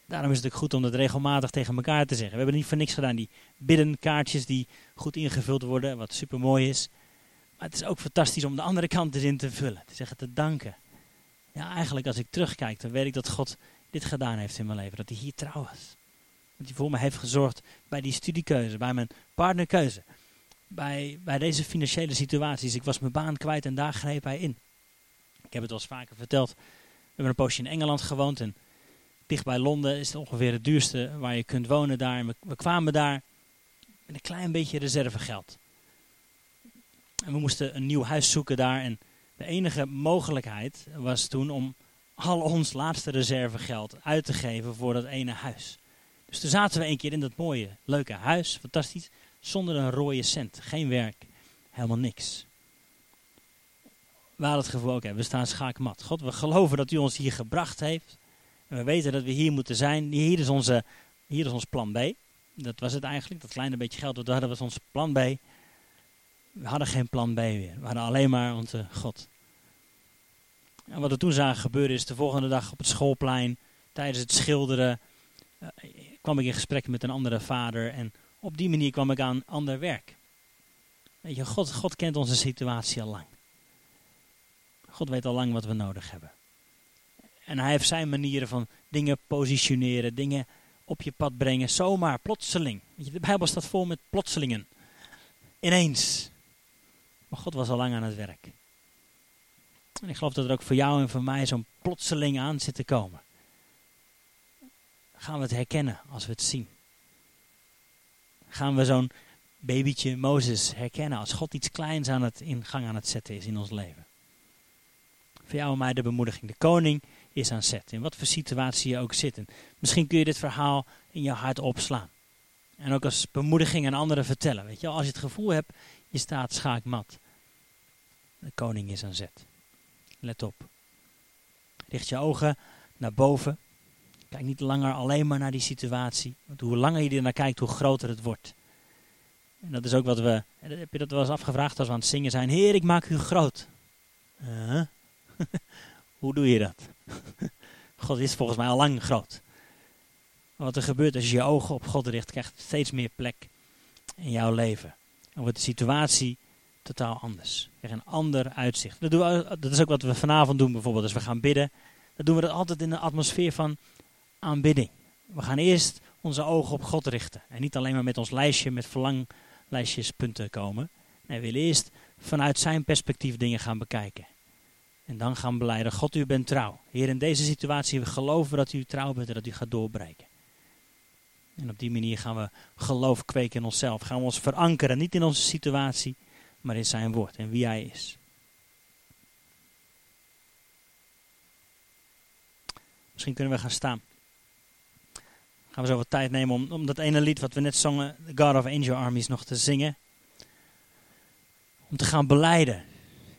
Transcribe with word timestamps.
Daarom 0.06 0.30
is 0.30 0.36
het 0.36 0.46
ook 0.46 0.58
goed 0.58 0.74
om 0.74 0.82
dat 0.82 0.94
regelmatig 0.94 1.50
tegen 1.50 1.76
elkaar 1.76 2.06
te 2.06 2.14
zeggen. 2.14 2.32
We 2.32 2.36
hebben 2.36 2.54
niet 2.54 2.66
voor 2.66 2.76
niks 2.76 2.94
gedaan. 2.94 3.16
Die 3.16 3.28
biddenkaartjes 3.56 4.46
die 4.46 4.66
goed 4.94 5.16
ingevuld 5.16 5.62
worden, 5.62 5.96
wat 5.96 6.12
super 6.12 6.40
mooi 6.40 6.68
is. 6.68 6.88
Maar 7.56 7.68
het 7.68 7.80
is 7.80 7.84
ook 7.84 7.98
fantastisch 7.98 8.44
om 8.44 8.56
de 8.56 8.62
andere 8.62 8.88
kant 8.88 9.14
erin 9.14 9.36
te 9.36 9.50
vullen. 9.50 9.82
Te 9.86 9.94
zeggen, 9.94 10.16
te 10.16 10.32
danken. 10.32 10.76
Ja, 11.52 11.74
eigenlijk 11.74 12.06
als 12.06 12.18
ik 12.18 12.26
terugkijk, 12.30 12.80
dan 12.80 12.90
weet 12.90 13.06
ik 13.06 13.12
dat 13.12 13.28
God 13.28 13.56
dit 13.90 14.04
gedaan 14.04 14.38
heeft 14.38 14.58
in 14.58 14.66
mijn 14.66 14.78
leven. 14.78 14.96
Dat 14.96 15.08
hij 15.08 15.18
hier 15.18 15.34
trouw 15.34 15.62
was. 15.62 15.96
Dat 16.56 16.66
hij 16.66 16.76
voor 16.76 16.90
me 16.90 16.98
heeft 16.98 17.16
gezorgd 17.16 17.60
bij 17.88 18.00
die 18.00 18.12
studiekeuze, 18.12 18.78
bij 18.78 18.94
mijn 18.94 19.08
partnerkeuze. 19.34 20.02
Bij, 20.66 21.18
bij 21.24 21.38
deze 21.38 21.64
financiële 21.64 22.14
situaties. 22.14 22.74
Ik 22.74 22.84
was 22.84 22.98
mijn 22.98 23.12
baan 23.12 23.36
kwijt 23.36 23.66
en 23.66 23.74
daar 23.74 23.92
greep 23.92 24.24
hij 24.24 24.38
in. 24.38 24.58
Ik 25.42 25.52
heb 25.52 25.62
het 25.62 25.70
wel 25.70 25.80
eens 25.80 25.88
vaker 25.88 26.16
verteld. 26.16 26.48
We 26.48 26.64
hebben 27.06 27.26
een 27.26 27.34
poosje 27.34 27.62
in 27.62 27.66
Engeland 27.66 28.00
gewoond 28.00 28.40
en 28.40 28.56
dicht 29.26 29.44
bij 29.44 29.58
Londen 29.58 29.98
is 29.98 30.06
het 30.06 30.16
ongeveer 30.16 30.52
het 30.52 30.64
duurste 30.64 31.18
waar 31.18 31.36
je 31.36 31.44
kunt 31.44 31.66
wonen 31.66 31.98
daar. 31.98 32.26
we, 32.26 32.34
we 32.40 32.56
kwamen 32.56 32.92
daar 32.92 33.22
met 34.06 34.14
een 34.14 34.20
klein 34.20 34.52
beetje 34.52 34.78
reservegeld. 34.78 35.58
En 37.24 37.32
we 37.32 37.38
moesten 37.38 37.76
een 37.76 37.86
nieuw 37.86 38.02
huis 38.02 38.30
zoeken 38.30 38.56
daar. 38.56 38.80
En 38.80 38.98
de 39.38 39.44
enige 39.44 39.86
mogelijkheid 39.86 40.86
was 40.96 41.26
toen 41.26 41.50
om 41.50 41.74
al 42.14 42.40
ons 42.40 42.72
laatste 42.72 43.10
reservegeld 43.10 43.96
uit 44.02 44.24
te 44.24 44.32
geven 44.32 44.74
voor 44.74 44.94
dat 44.94 45.04
ene 45.04 45.32
huis. 45.32 45.78
Dus 46.24 46.40
toen 46.40 46.50
zaten 46.50 46.80
we 46.80 46.86
een 46.86 46.96
keer 46.96 47.12
in 47.12 47.20
dat 47.20 47.36
mooie, 47.36 47.68
leuke 47.84 48.12
huis, 48.12 48.56
fantastisch, 48.60 49.10
zonder 49.40 49.76
een 49.76 49.90
rode 49.90 50.22
cent. 50.22 50.58
Geen 50.62 50.88
werk, 50.88 51.26
helemaal 51.70 51.98
niks. 51.98 52.46
We 54.36 54.44
hadden 54.44 54.62
het 54.62 54.70
gevoel, 54.70 54.94
oké, 54.94 55.14
we 55.14 55.22
staan 55.22 55.46
schaakmat. 55.46 56.02
God, 56.02 56.20
we 56.20 56.32
geloven 56.32 56.76
dat 56.76 56.90
u 56.90 56.96
ons 56.96 57.16
hier 57.16 57.32
gebracht 57.32 57.80
heeft. 57.80 58.16
En 58.68 58.76
we 58.76 58.84
weten 58.84 59.12
dat 59.12 59.22
we 59.22 59.30
hier 59.30 59.52
moeten 59.52 59.76
zijn. 59.76 60.12
Hier 60.12 60.38
is, 60.38 60.48
onze, 60.48 60.84
hier 61.26 61.46
is 61.46 61.52
ons 61.52 61.64
plan 61.64 61.92
B. 61.92 62.12
Dat 62.54 62.80
was 62.80 62.92
het 62.92 63.02
eigenlijk, 63.02 63.40
dat 63.40 63.52
kleine 63.52 63.76
beetje 63.76 64.00
geld 64.00 64.14
dat 64.14 64.24
we 64.24 64.30
hadden 64.30 64.48
was 64.48 64.60
ons 64.60 64.78
plan 64.92 65.12
B. 65.12 65.18
We 66.60 66.68
hadden 66.68 66.88
geen 66.88 67.08
plan 67.08 67.34
B 67.34 67.36
weer. 67.36 67.74
We 67.80 67.84
hadden 67.86 68.02
alleen 68.02 68.30
maar 68.30 68.54
onze 68.54 68.86
God. 68.92 69.28
En 70.84 71.00
wat 71.00 71.10
we 71.10 71.16
toen 71.16 71.32
zagen 71.32 71.60
gebeuren 71.60 71.96
is 71.96 72.06
de 72.06 72.14
volgende 72.14 72.48
dag 72.48 72.72
op 72.72 72.78
het 72.78 72.86
schoolplein, 72.86 73.58
tijdens 73.92 74.18
het 74.18 74.32
schilderen, 74.32 75.00
uh, 75.62 75.68
kwam 76.20 76.38
ik 76.38 76.46
in 76.46 76.52
gesprek 76.52 76.88
met 76.88 77.02
een 77.02 77.10
andere 77.10 77.40
vader. 77.40 77.92
En 77.92 78.12
op 78.40 78.56
die 78.56 78.68
manier 78.68 78.90
kwam 78.90 79.10
ik 79.10 79.20
aan 79.20 79.42
ander 79.46 79.78
werk. 79.78 80.16
Weet 81.20 81.36
je, 81.36 81.46
God, 81.46 81.72
God 81.72 81.96
kent 81.96 82.16
onze 82.16 82.36
situatie 82.36 83.02
al 83.02 83.08
lang. 83.08 83.26
God 84.88 85.08
weet 85.08 85.24
al 85.24 85.34
lang 85.34 85.52
wat 85.52 85.64
we 85.64 85.72
nodig 85.72 86.10
hebben. 86.10 86.32
En 87.44 87.58
hij 87.58 87.70
heeft 87.70 87.86
zijn 87.86 88.08
manieren 88.08 88.48
van 88.48 88.66
dingen 88.88 89.18
positioneren, 89.26 90.14
dingen 90.14 90.46
op 90.84 91.02
je 91.02 91.12
pad 91.12 91.36
brengen, 91.36 91.70
zomaar, 91.70 92.18
plotseling. 92.18 92.80
De 92.94 93.20
Bijbel 93.20 93.46
staat 93.46 93.66
vol 93.66 93.86
met 93.86 93.98
plotselingen. 94.10 94.66
Ineens. 95.60 96.30
Maar 97.28 97.40
God 97.40 97.54
was 97.54 97.68
al 97.68 97.76
lang 97.76 97.94
aan 97.94 98.02
het 98.02 98.14
werk. 98.14 98.52
En 100.02 100.08
ik 100.08 100.16
geloof 100.16 100.32
dat 100.32 100.44
er 100.44 100.50
ook 100.50 100.62
voor 100.62 100.76
jou 100.76 101.00
en 101.00 101.08
voor 101.08 101.22
mij 101.22 101.46
zo'n 101.46 101.66
plotseling 101.82 102.38
aan 102.38 102.60
zit 102.60 102.74
te 102.74 102.84
komen. 102.84 103.20
Gaan 105.16 105.36
we 105.36 105.42
het 105.42 105.50
herkennen 105.50 106.00
als 106.10 106.26
we 106.26 106.32
het 106.32 106.42
zien? 106.42 106.68
Gaan 108.48 108.76
we 108.76 108.84
zo'n 108.84 109.10
babytje 109.58 110.16
Mozes 110.16 110.74
herkennen 110.74 111.18
als 111.18 111.32
God 111.32 111.54
iets 111.54 111.70
kleins 111.70 112.08
aan 112.08 112.22
het 112.22 112.40
in 112.40 112.64
gang 112.64 112.86
aan 112.86 112.94
het 112.94 113.08
zetten 113.08 113.36
is 113.36 113.46
in 113.46 113.56
ons 113.56 113.70
leven? 113.70 114.06
Voor 115.44 115.58
jou 115.58 115.72
en 115.72 115.78
mij 115.78 115.92
de 115.92 116.02
bemoediging. 116.02 116.50
De 116.50 116.56
koning 116.58 117.02
is 117.32 117.52
aan 117.52 117.62
zet. 117.62 117.92
In 117.92 118.00
wat 118.00 118.16
voor 118.16 118.26
situatie 118.26 118.90
je 118.90 118.98
ook 118.98 119.12
zit. 119.12 119.38
En 119.38 119.46
misschien 119.78 120.06
kun 120.06 120.18
je 120.18 120.24
dit 120.24 120.38
verhaal 120.38 120.86
in 121.10 121.22
je 121.22 121.30
hart 121.30 121.58
opslaan. 121.58 122.10
En 122.76 122.92
ook 122.92 123.04
als 123.04 123.30
bemoediging 123.30 123.86
aan 123.86 123.94
anderen 123.94 124.24
vertellen. 124.24 124.64
Weet 124.64 124.80
je, 124.80 124.88
als 124.88 125.02
je 125.02 125.08
het 125.08 125.18
gevoel 125.18 125.48
hebt, 125.48 125.72
je 126.08 126.18
staat 126.18 126.52
schaakmat. 126.52 127.18
De 128.38 128.50
koning 128.54 128.90
is 128.90 129.04
aan 129.04 129.14
zet. 129.14 129.46
Let 130.20 130.42
op. 130.42 130.54
Richt 131.88 132.08
je 132.08 132.16
ogen 132.16 132.56
naar 132.96 133.12
boven. 133.12 133.58
Kijk 134.28 134.44
niet 134.44 134.60
langer 134.60 134.92
alleen 134.92 135.26
maar 135.26 135.38
naar 135.38 135.50
die 135.50 135.60
situatie. 135.60 136.34
Want 136.44 136.60
hoe 136.60 136.76
langer 136.76 137.02
je 137.02 137.16
er 137.16 137.22
naar 137.22 137.32
kijkt, 137.32 137.58
hoe 137.58 137.68
groter 137.68 138.08
het 138.08 138.22
wordt. 138.22 138.54
En 139.60 139.72
dat 139.72 139.84
is 139.84 139.94
ook 139.94 140.04
wat 140.04 140.18
we. 140.18 140.42
Heb 140.58 140.92
je 140.92 140.98
dat 140.98 141.10
wel 141.10 141.20
eens 141.20 141.28
afgevraagd 141.28 141.78
als 141.78 141.86
we 141.86 141.92
aan 141.92 141.98
het 141.98 142.08
zingen 142.08 142.30
zijn? 142.30 142.48
Heer, 142.48 142.74
ik 142.74 142.82
maak 142.82 143.08
u 143.08 143.18
groot. 143.18 143.68
Hoe 146.18 146.34
doe 146.34 146.48
je 146.48 146.58
dat? 146.58 146.88
God 147.96 148.18
is 148.18 148.34
volgens 148.34 148.58
mij 148.58 148.66
al 148.66 148.76
lang 148.76 149.02
groot. 149.02 149.42
Wat 150.56 150.76
er 150.76 150.82
gebeurt 150.82 151.14
als 151.14 151.30
je 151.30 151.36
je 151.36 151.42
ogen 151.42 151.74
op 151.74 151.86
God 151.86 152.06
richt, 152.06 152.30
krijgt 152.30 152.60
steeds 152.60 152.90
meer 152.90 153.10
plek 153.14 153.48
in 154.16 154.30
jouw 154.30 154.52
leven. 154.52 154.94
En 155.38 155.44
wordt 155.44 155.58
de 155.58 155.64
situatie 155.64 156.38
totaal 156.82 157.18
anders. 157.20 157.68
Je 157.80 157.88
een 157.88 158.04
ander 158.04 158.52
uitzicht. 158.52 159.00
Dat, 159.00 159.10
doen 159.10 159.20
we, 159.20 159.56
dat 159.60 159.72
is 159.72 159.80
ook 159.80 159.88
wat 159.88 160.02
we 160.02 160.14
vanavond 160.14 160.58
doen 160.58 160.72
bijvoorbeeld. 160.72 161.04
Als 161.04 161.12
we 161.12 161.20
gaan 161.20 161.40
bidden, 161.40 161.70
dan 162.16 162.24
doen 162.24 162.34
we 162.34 162.40
dat 162.40 162.50
altijd 162.50 162.82
in 162.82 162.90
de 162.90 162.98
atmosfeer 162.98 163.52
van 163.52 163.76
aanbidding. 164.38 164.90
We 165.26 165.42
gaan 165.42 165.58
eerst 165.58 166.00
onze 166.20 166.42
ogen 166.42 166.72
op 166.72 166.82
God 166.82 167.06
richten. 167.06 167.42
En 167.48 167.60
niet 167.60 167.76
alleen 167.76 167.94
maar 167.94 168.04
met 168.04 168.18
ons 168.18 168.30
lijstje 168.30 168.70
met 168.70 168.86
verlanglijstjespunten 168.86 170.50
komen. 170.50 170.90
Nee, 171.26 171.40
we 171.40 171.46
willen 171.46 171.60
eerst 171.60 171.90
vanuit 172.18 172.58
zijn 172.58 172.84
perspectief 172.84 173.36
dingen 173.36 173.58
gaan 173.58 173.78
bekijken. 173.78 174.26
En 175.04 175.18
dan 175.18 175.36
gaan 175.36 175.58
beleiden, 175.58 175.92
God 175.92 176.14
u 176.14 176.26
bent 176.26 176.46
trouw. 176.46 176.80
Heer, 176.90 177.08
in 177.08 177.18
deze 177.18 177.44
situatie 177.44 178.00
we 178.00 178.06
geloven 178.06 178.56
dat 178.56 178.72
u 178.72 178.84
trouw 178.84 179.12
bent 179.12 179.28
en 179.28 179.34
dat 179.34 179.46
u 179.46 179.52
gaat 179.52 179.70
doorbreken. 179.70 180.26
En 181.60 181.70
op 181.70 181.78
die 181.78 181.90
manier 181.90 182.18
gaan 182.18 182.36
we 182.36 182.50
geloof 182.76 183.24
kweken 183.24 183.60
in 183.60 183.66
onszelf. 183.66 184.02
Gaan 184.02 184.18
we 184.18 184.24
ons 184.24 184.40
verankeren, 184.40 184.98
niet 184.98 185.14
in 185.14 185.22
onze 185.22 185.42
situatie, 185.42 186.16
maar 186.60 186.76
in 186.76 186.86
zijn 186.86 187.12
woord 187.12 187.36
en 187.36 187.50
wie 187.50 187.66
hij 187.66 187.82
is. 187.82 188.18
Misschien 193.12 193.34
kunnen 193.34 193.54
we 193.54 193.60
gaan 193.60 193.70
staan. 193.70 194.00
Gaan 195.70 195.84
we 195.84 195.92
zo 195.92 195.96
wat 195.96 196.10
tijd 196.10 196.30
nemen 196.30 196.54
om, 196.54 196.72
om 196.72 196.86
dat 196.86 196.98
ene 196.98 197.20
lied 197.20 197.40
wat 197.40 197.54
we 197.54 197.60
net 197.60 197.76
zongen, 197.76 198.16
The 198.26 198.44
God 198.44 198.56
of 198.56 198.66
Angel 198.66 198.96
Armies, 198.96 199.26
nog 199.26 199.44
te 199.44 199.56
zingen. 199.56 199.96
Om 201.90 201.96
te 201.96 202.04
gaan 202.04 202.26
beleiden 202.26 202.84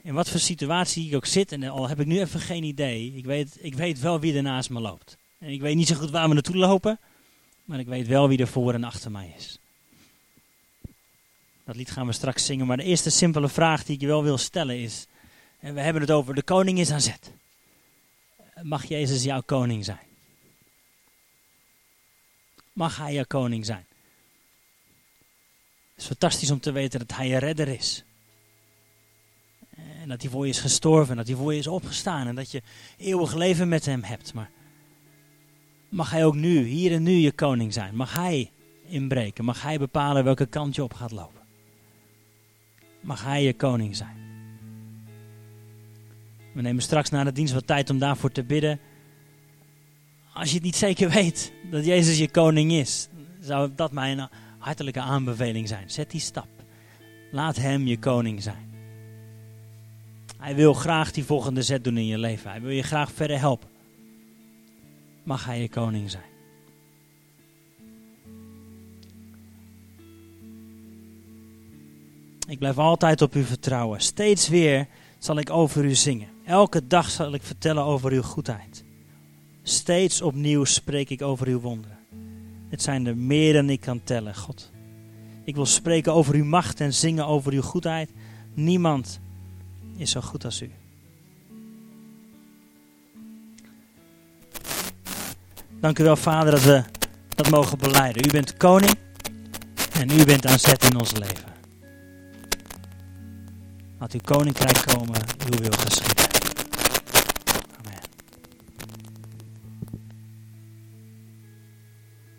in 0.02 0.14
wat 0.14 0.30
voor 0.30 0.40
situatie 0.40 1.08
ik 1.08 1.16
ook 1.16 1.26
zit, 1.26 1.52
en 1.52 1.64
al 1.64 1.88
heb 1.90 2.00
ik 2.00 2.06
nu 2.06 2.20
even 2.20 2.40
geen 2.40 2.64
idee, 2.64 3.14
ik 3.16 3.26
weet, 3.26 3.58
ik 3.60 3.76
weet 3.76 4.00
wel 4.00 4.20
wie 4.20 4.36
er 4.36 4.42
naast 4.42 4.70
me 4.70 4.80
loopt. 4.80 5.18
En 5.38 5.50
ik 5.50 5.62
weet 5.62 5.76
niet 5.76 5.88
zo 5.88 5.96
goed 5.96 6.10
waar 6.10 6.28
we 6.28 6.34
naartoe 6.34 6.56
lopen, 6.56 7.00
Maar 7.70 7.80
ik 7.80 7.88
weet 7.88 8.08
wel 8.08 8.28
wie 8.28 8.40
er 8.40 8.48
voor 8.48 8.74
en 8.74 8.84
achter 8.84 9.12
mij 9.12 9.34
is. 9.38 9.60
Dat 11.64 11.76
lied 11.76 11.92
gaan 11.92 12.06
we 12.06 12.14
straks 12.14 12.46
zingen. 12.46 12.68
Maar 12.68 12.78
de 12.78 12.84
eerste 12.84 13.10
simpele 13.10 13.50
vraag 13.50 13.84
die 13.84 13.96
ik 13.96 14.02
je 14.02 14.08
wel 14.08 14.24
wil 14.24 14.38
stellen 14.38 14.80
is. 14.80 15.08
En 15.60 15.74
we 15.74 15.82
hebben 15.82 16.02
het 16.02 16.12
over 16.12 16.36
de 16.36 16.44
koning 16.44 16.80
is 16.80 16.92
aan 16.92 17.02
zet. 17.02 17.32
Mag 18.62 18.86
Jezus 18.86 19.24
jouw 19.24 19.42
koning 19.42 19.86
zijn? 19.86 20.08
Mag 22.74 22.98
hij 22.98 23.14
jouw 23.14 23.26
koning 23.28 23.66
zijn? 23.66 23.86
Het 25.94 26.02
is 26.02 26.06
fantastisch 26.06 26.52
om 26.52 26.60
te 26.60 26.72
weten 26.72 27.00
dat 27.00 27.18
hij 27.18 27.28
je 27.28 27.38
redder 27.38 27.68
is. 27.68 28.04
En 29.76 30.08
dat 30.08 30.22
hij 30.22 30.32
voor 30.32 30.46
je 30.46 30.52
is 30.52 30.60
gestorven, 30.60 31.16
dat 31.16 31.28
hij 31.28 31.36
voor 31.36 31.54
je 31.54 31.60
is 31.60 31.68
opgestaan 31.68 32.28
en 32.28 32.36
dat 32.36 32.52
je 32.52 32.62
eeuwig 32.98 33.34
leven 33.34 33.68
met 33.68 33.86
hem 33.86 34.04
hebt. 34.04 34.34
Maar 34.34 34.52
mag 35.89 36.12
hij 36.12 36.25
ook 36.25 36.36
nu, 36.36 36.63
hier 36.63 36.91
en 36.91 37.04
nu, 37.04 37.12
je 37.12 37.32
koning 37.32 37.73
zijn? 37.73 37.95
Mag 37.95 38.13
hij 38.13 38.52
inbreken? 38.86 39.45
Mag 39.45 39.62
hij 39.62 39.80
bepalen 39.80 40.23
welke 40.23 40.45
kant 40.45 40.75
je 40.75 40.84
op 40.84 40.93
gaat 40.93 41.12
lopen? 41.12 41.41
Mag 43.02 43.23
hij 43.23 43.43
je 43.43 43.54
koning 43.54 43.95
zijn? 43.95 44.17
We 46.54 46.62
nemen 46.62 46.84
straks 46.84 47.10
na 47.10 47.23
de 47.23 47.32
dienst 47.32 47.54
wat 47.54 47.67
tijd 47.67 47.89
om 47.89 47.99
daarvoor 47.99 48.32
te 48.32 48.43
bidden. 48.43 48.80
Als 50.34 50.49
je 50.49 50.56
het 50.56 50.63
niet 50.63 50.75
zeker 50.75 51.10
weet 51.10 51.54
dat 51.71 51.86
Jezus 51.86 52.17
je 52.17 52.32
koning 52.32 52.71
is, 52.71 53.08
zou 53.39 53.71
dat 53.75 53.91
mijn 53.91 54.30
hartelijke 54.58 54.99
aanbeveling 54.99 55.67
zijn. 55.67 55.89
Zet 55.89 56.12
die 56.12 56.21
stap. 56.21 56.47
Laat 57.32 57.56
hem 57.56 57.88
je 57.88 57.99
koning 57.99 58.43
zijn. 58.43 58.67
Hij 60.38 60.56
wil 60.56 60.73
graag 60.73 61.12
die 61.12 61.23
volgende 61.23 61.62
zet 61.62 61.84
doen 61.84 61.97
in 61.97 62.06
je 62.06 62.17
leven. 62.17 62.49
Hij 62.52 62.62
wil 62.62 62.71
je 62.71 62.84
graag 62.84 63.12
verder 63.12 63.39
helpen. 63.39 63.69
Mag 65.30 65.46
hij 65.46 65.62
je 65.62 65.70
koning 65.70 66.12
zijn. 66.12 66.24
Ik 72.48 72.60
blijf 72.60 72.78
altijd 72.78 73.22
op 73.22 73.36
u 73.36 73.44
vertrouwen. 73.44 74.02
Steeds 74.02 74.48
weer 74.48 74.88
zal 75.18 75.38
ik 75.38 75.50
over 75.50 75.86
u 75.86 75.96
zingen. 75.96 76.28
Elke 76.46 76.88
dag 76.88 77.10
zal 77.10 77.34
ik 77.34 77.44
vertellen 77.44 77.84
over 77.84 78.12
uw 78.12 78.22
goedheid. 78.22 78.84
Steeds 79.63 80.22
opnieuw 80.22 80.63
spreek 80.63 81.10
ik 81.10 81.22
over 81.22 81.48
uw 81.48 81.60
wonderen. 81.60 81.98
Het 82.70 82.82
zijn 82.82 83.06
er 83.06 83.18
meer 83.18 83.54
dan 83.54 83.70
ik 83.70 83.80
kan 83.80 84.04
tellen, 84.04 84.36
God. 84.36 84.72
Ik 85.44 85.56
wil 85.56 85.65
spreken 85.65 86.13
over 86.13 86.36
uw 86.36 86.46
macht 86.46 86.80
en 86.80 86.94
zingen 86.94 87.26
over 87.26 87.54
uw 87.54 87.62
goedheid. 87.62 88.10
Niemand 88.54 89.20
is 89.98 90.12
zo 90.12 90.22
goed 90.22 90.46
als 90.46 90.62
u. 90.62 90.72
Dank 95.80 96.00
u 96.00 96.04
wel, 96.04 96.15
Vader, 96.15 96.52
dat 96.52 96.63
we 96.63 96.84
dat 97.36 97.50
mogen 97.50 97.78
beleiden. 97.78 98.26
U 98.28 98.32
bent 98.32 98.58
koning 98.58 98.96
en 100.00 100.20
u 100.20 100.26
bent 100.26 100.46
aan 100.46 100.60
zet 100.60 100.84
in 100.84 101.00
ons 101.00 101.12
leven. 101.12 101.54
Laat 104.00 104.13
uw 104.13 104.20
koninkrijk 104.24 104.84
komen, 104.86 105.22
uw 105.50 105.60
wil 105.60 105.72
geschieden. 105.72 106.29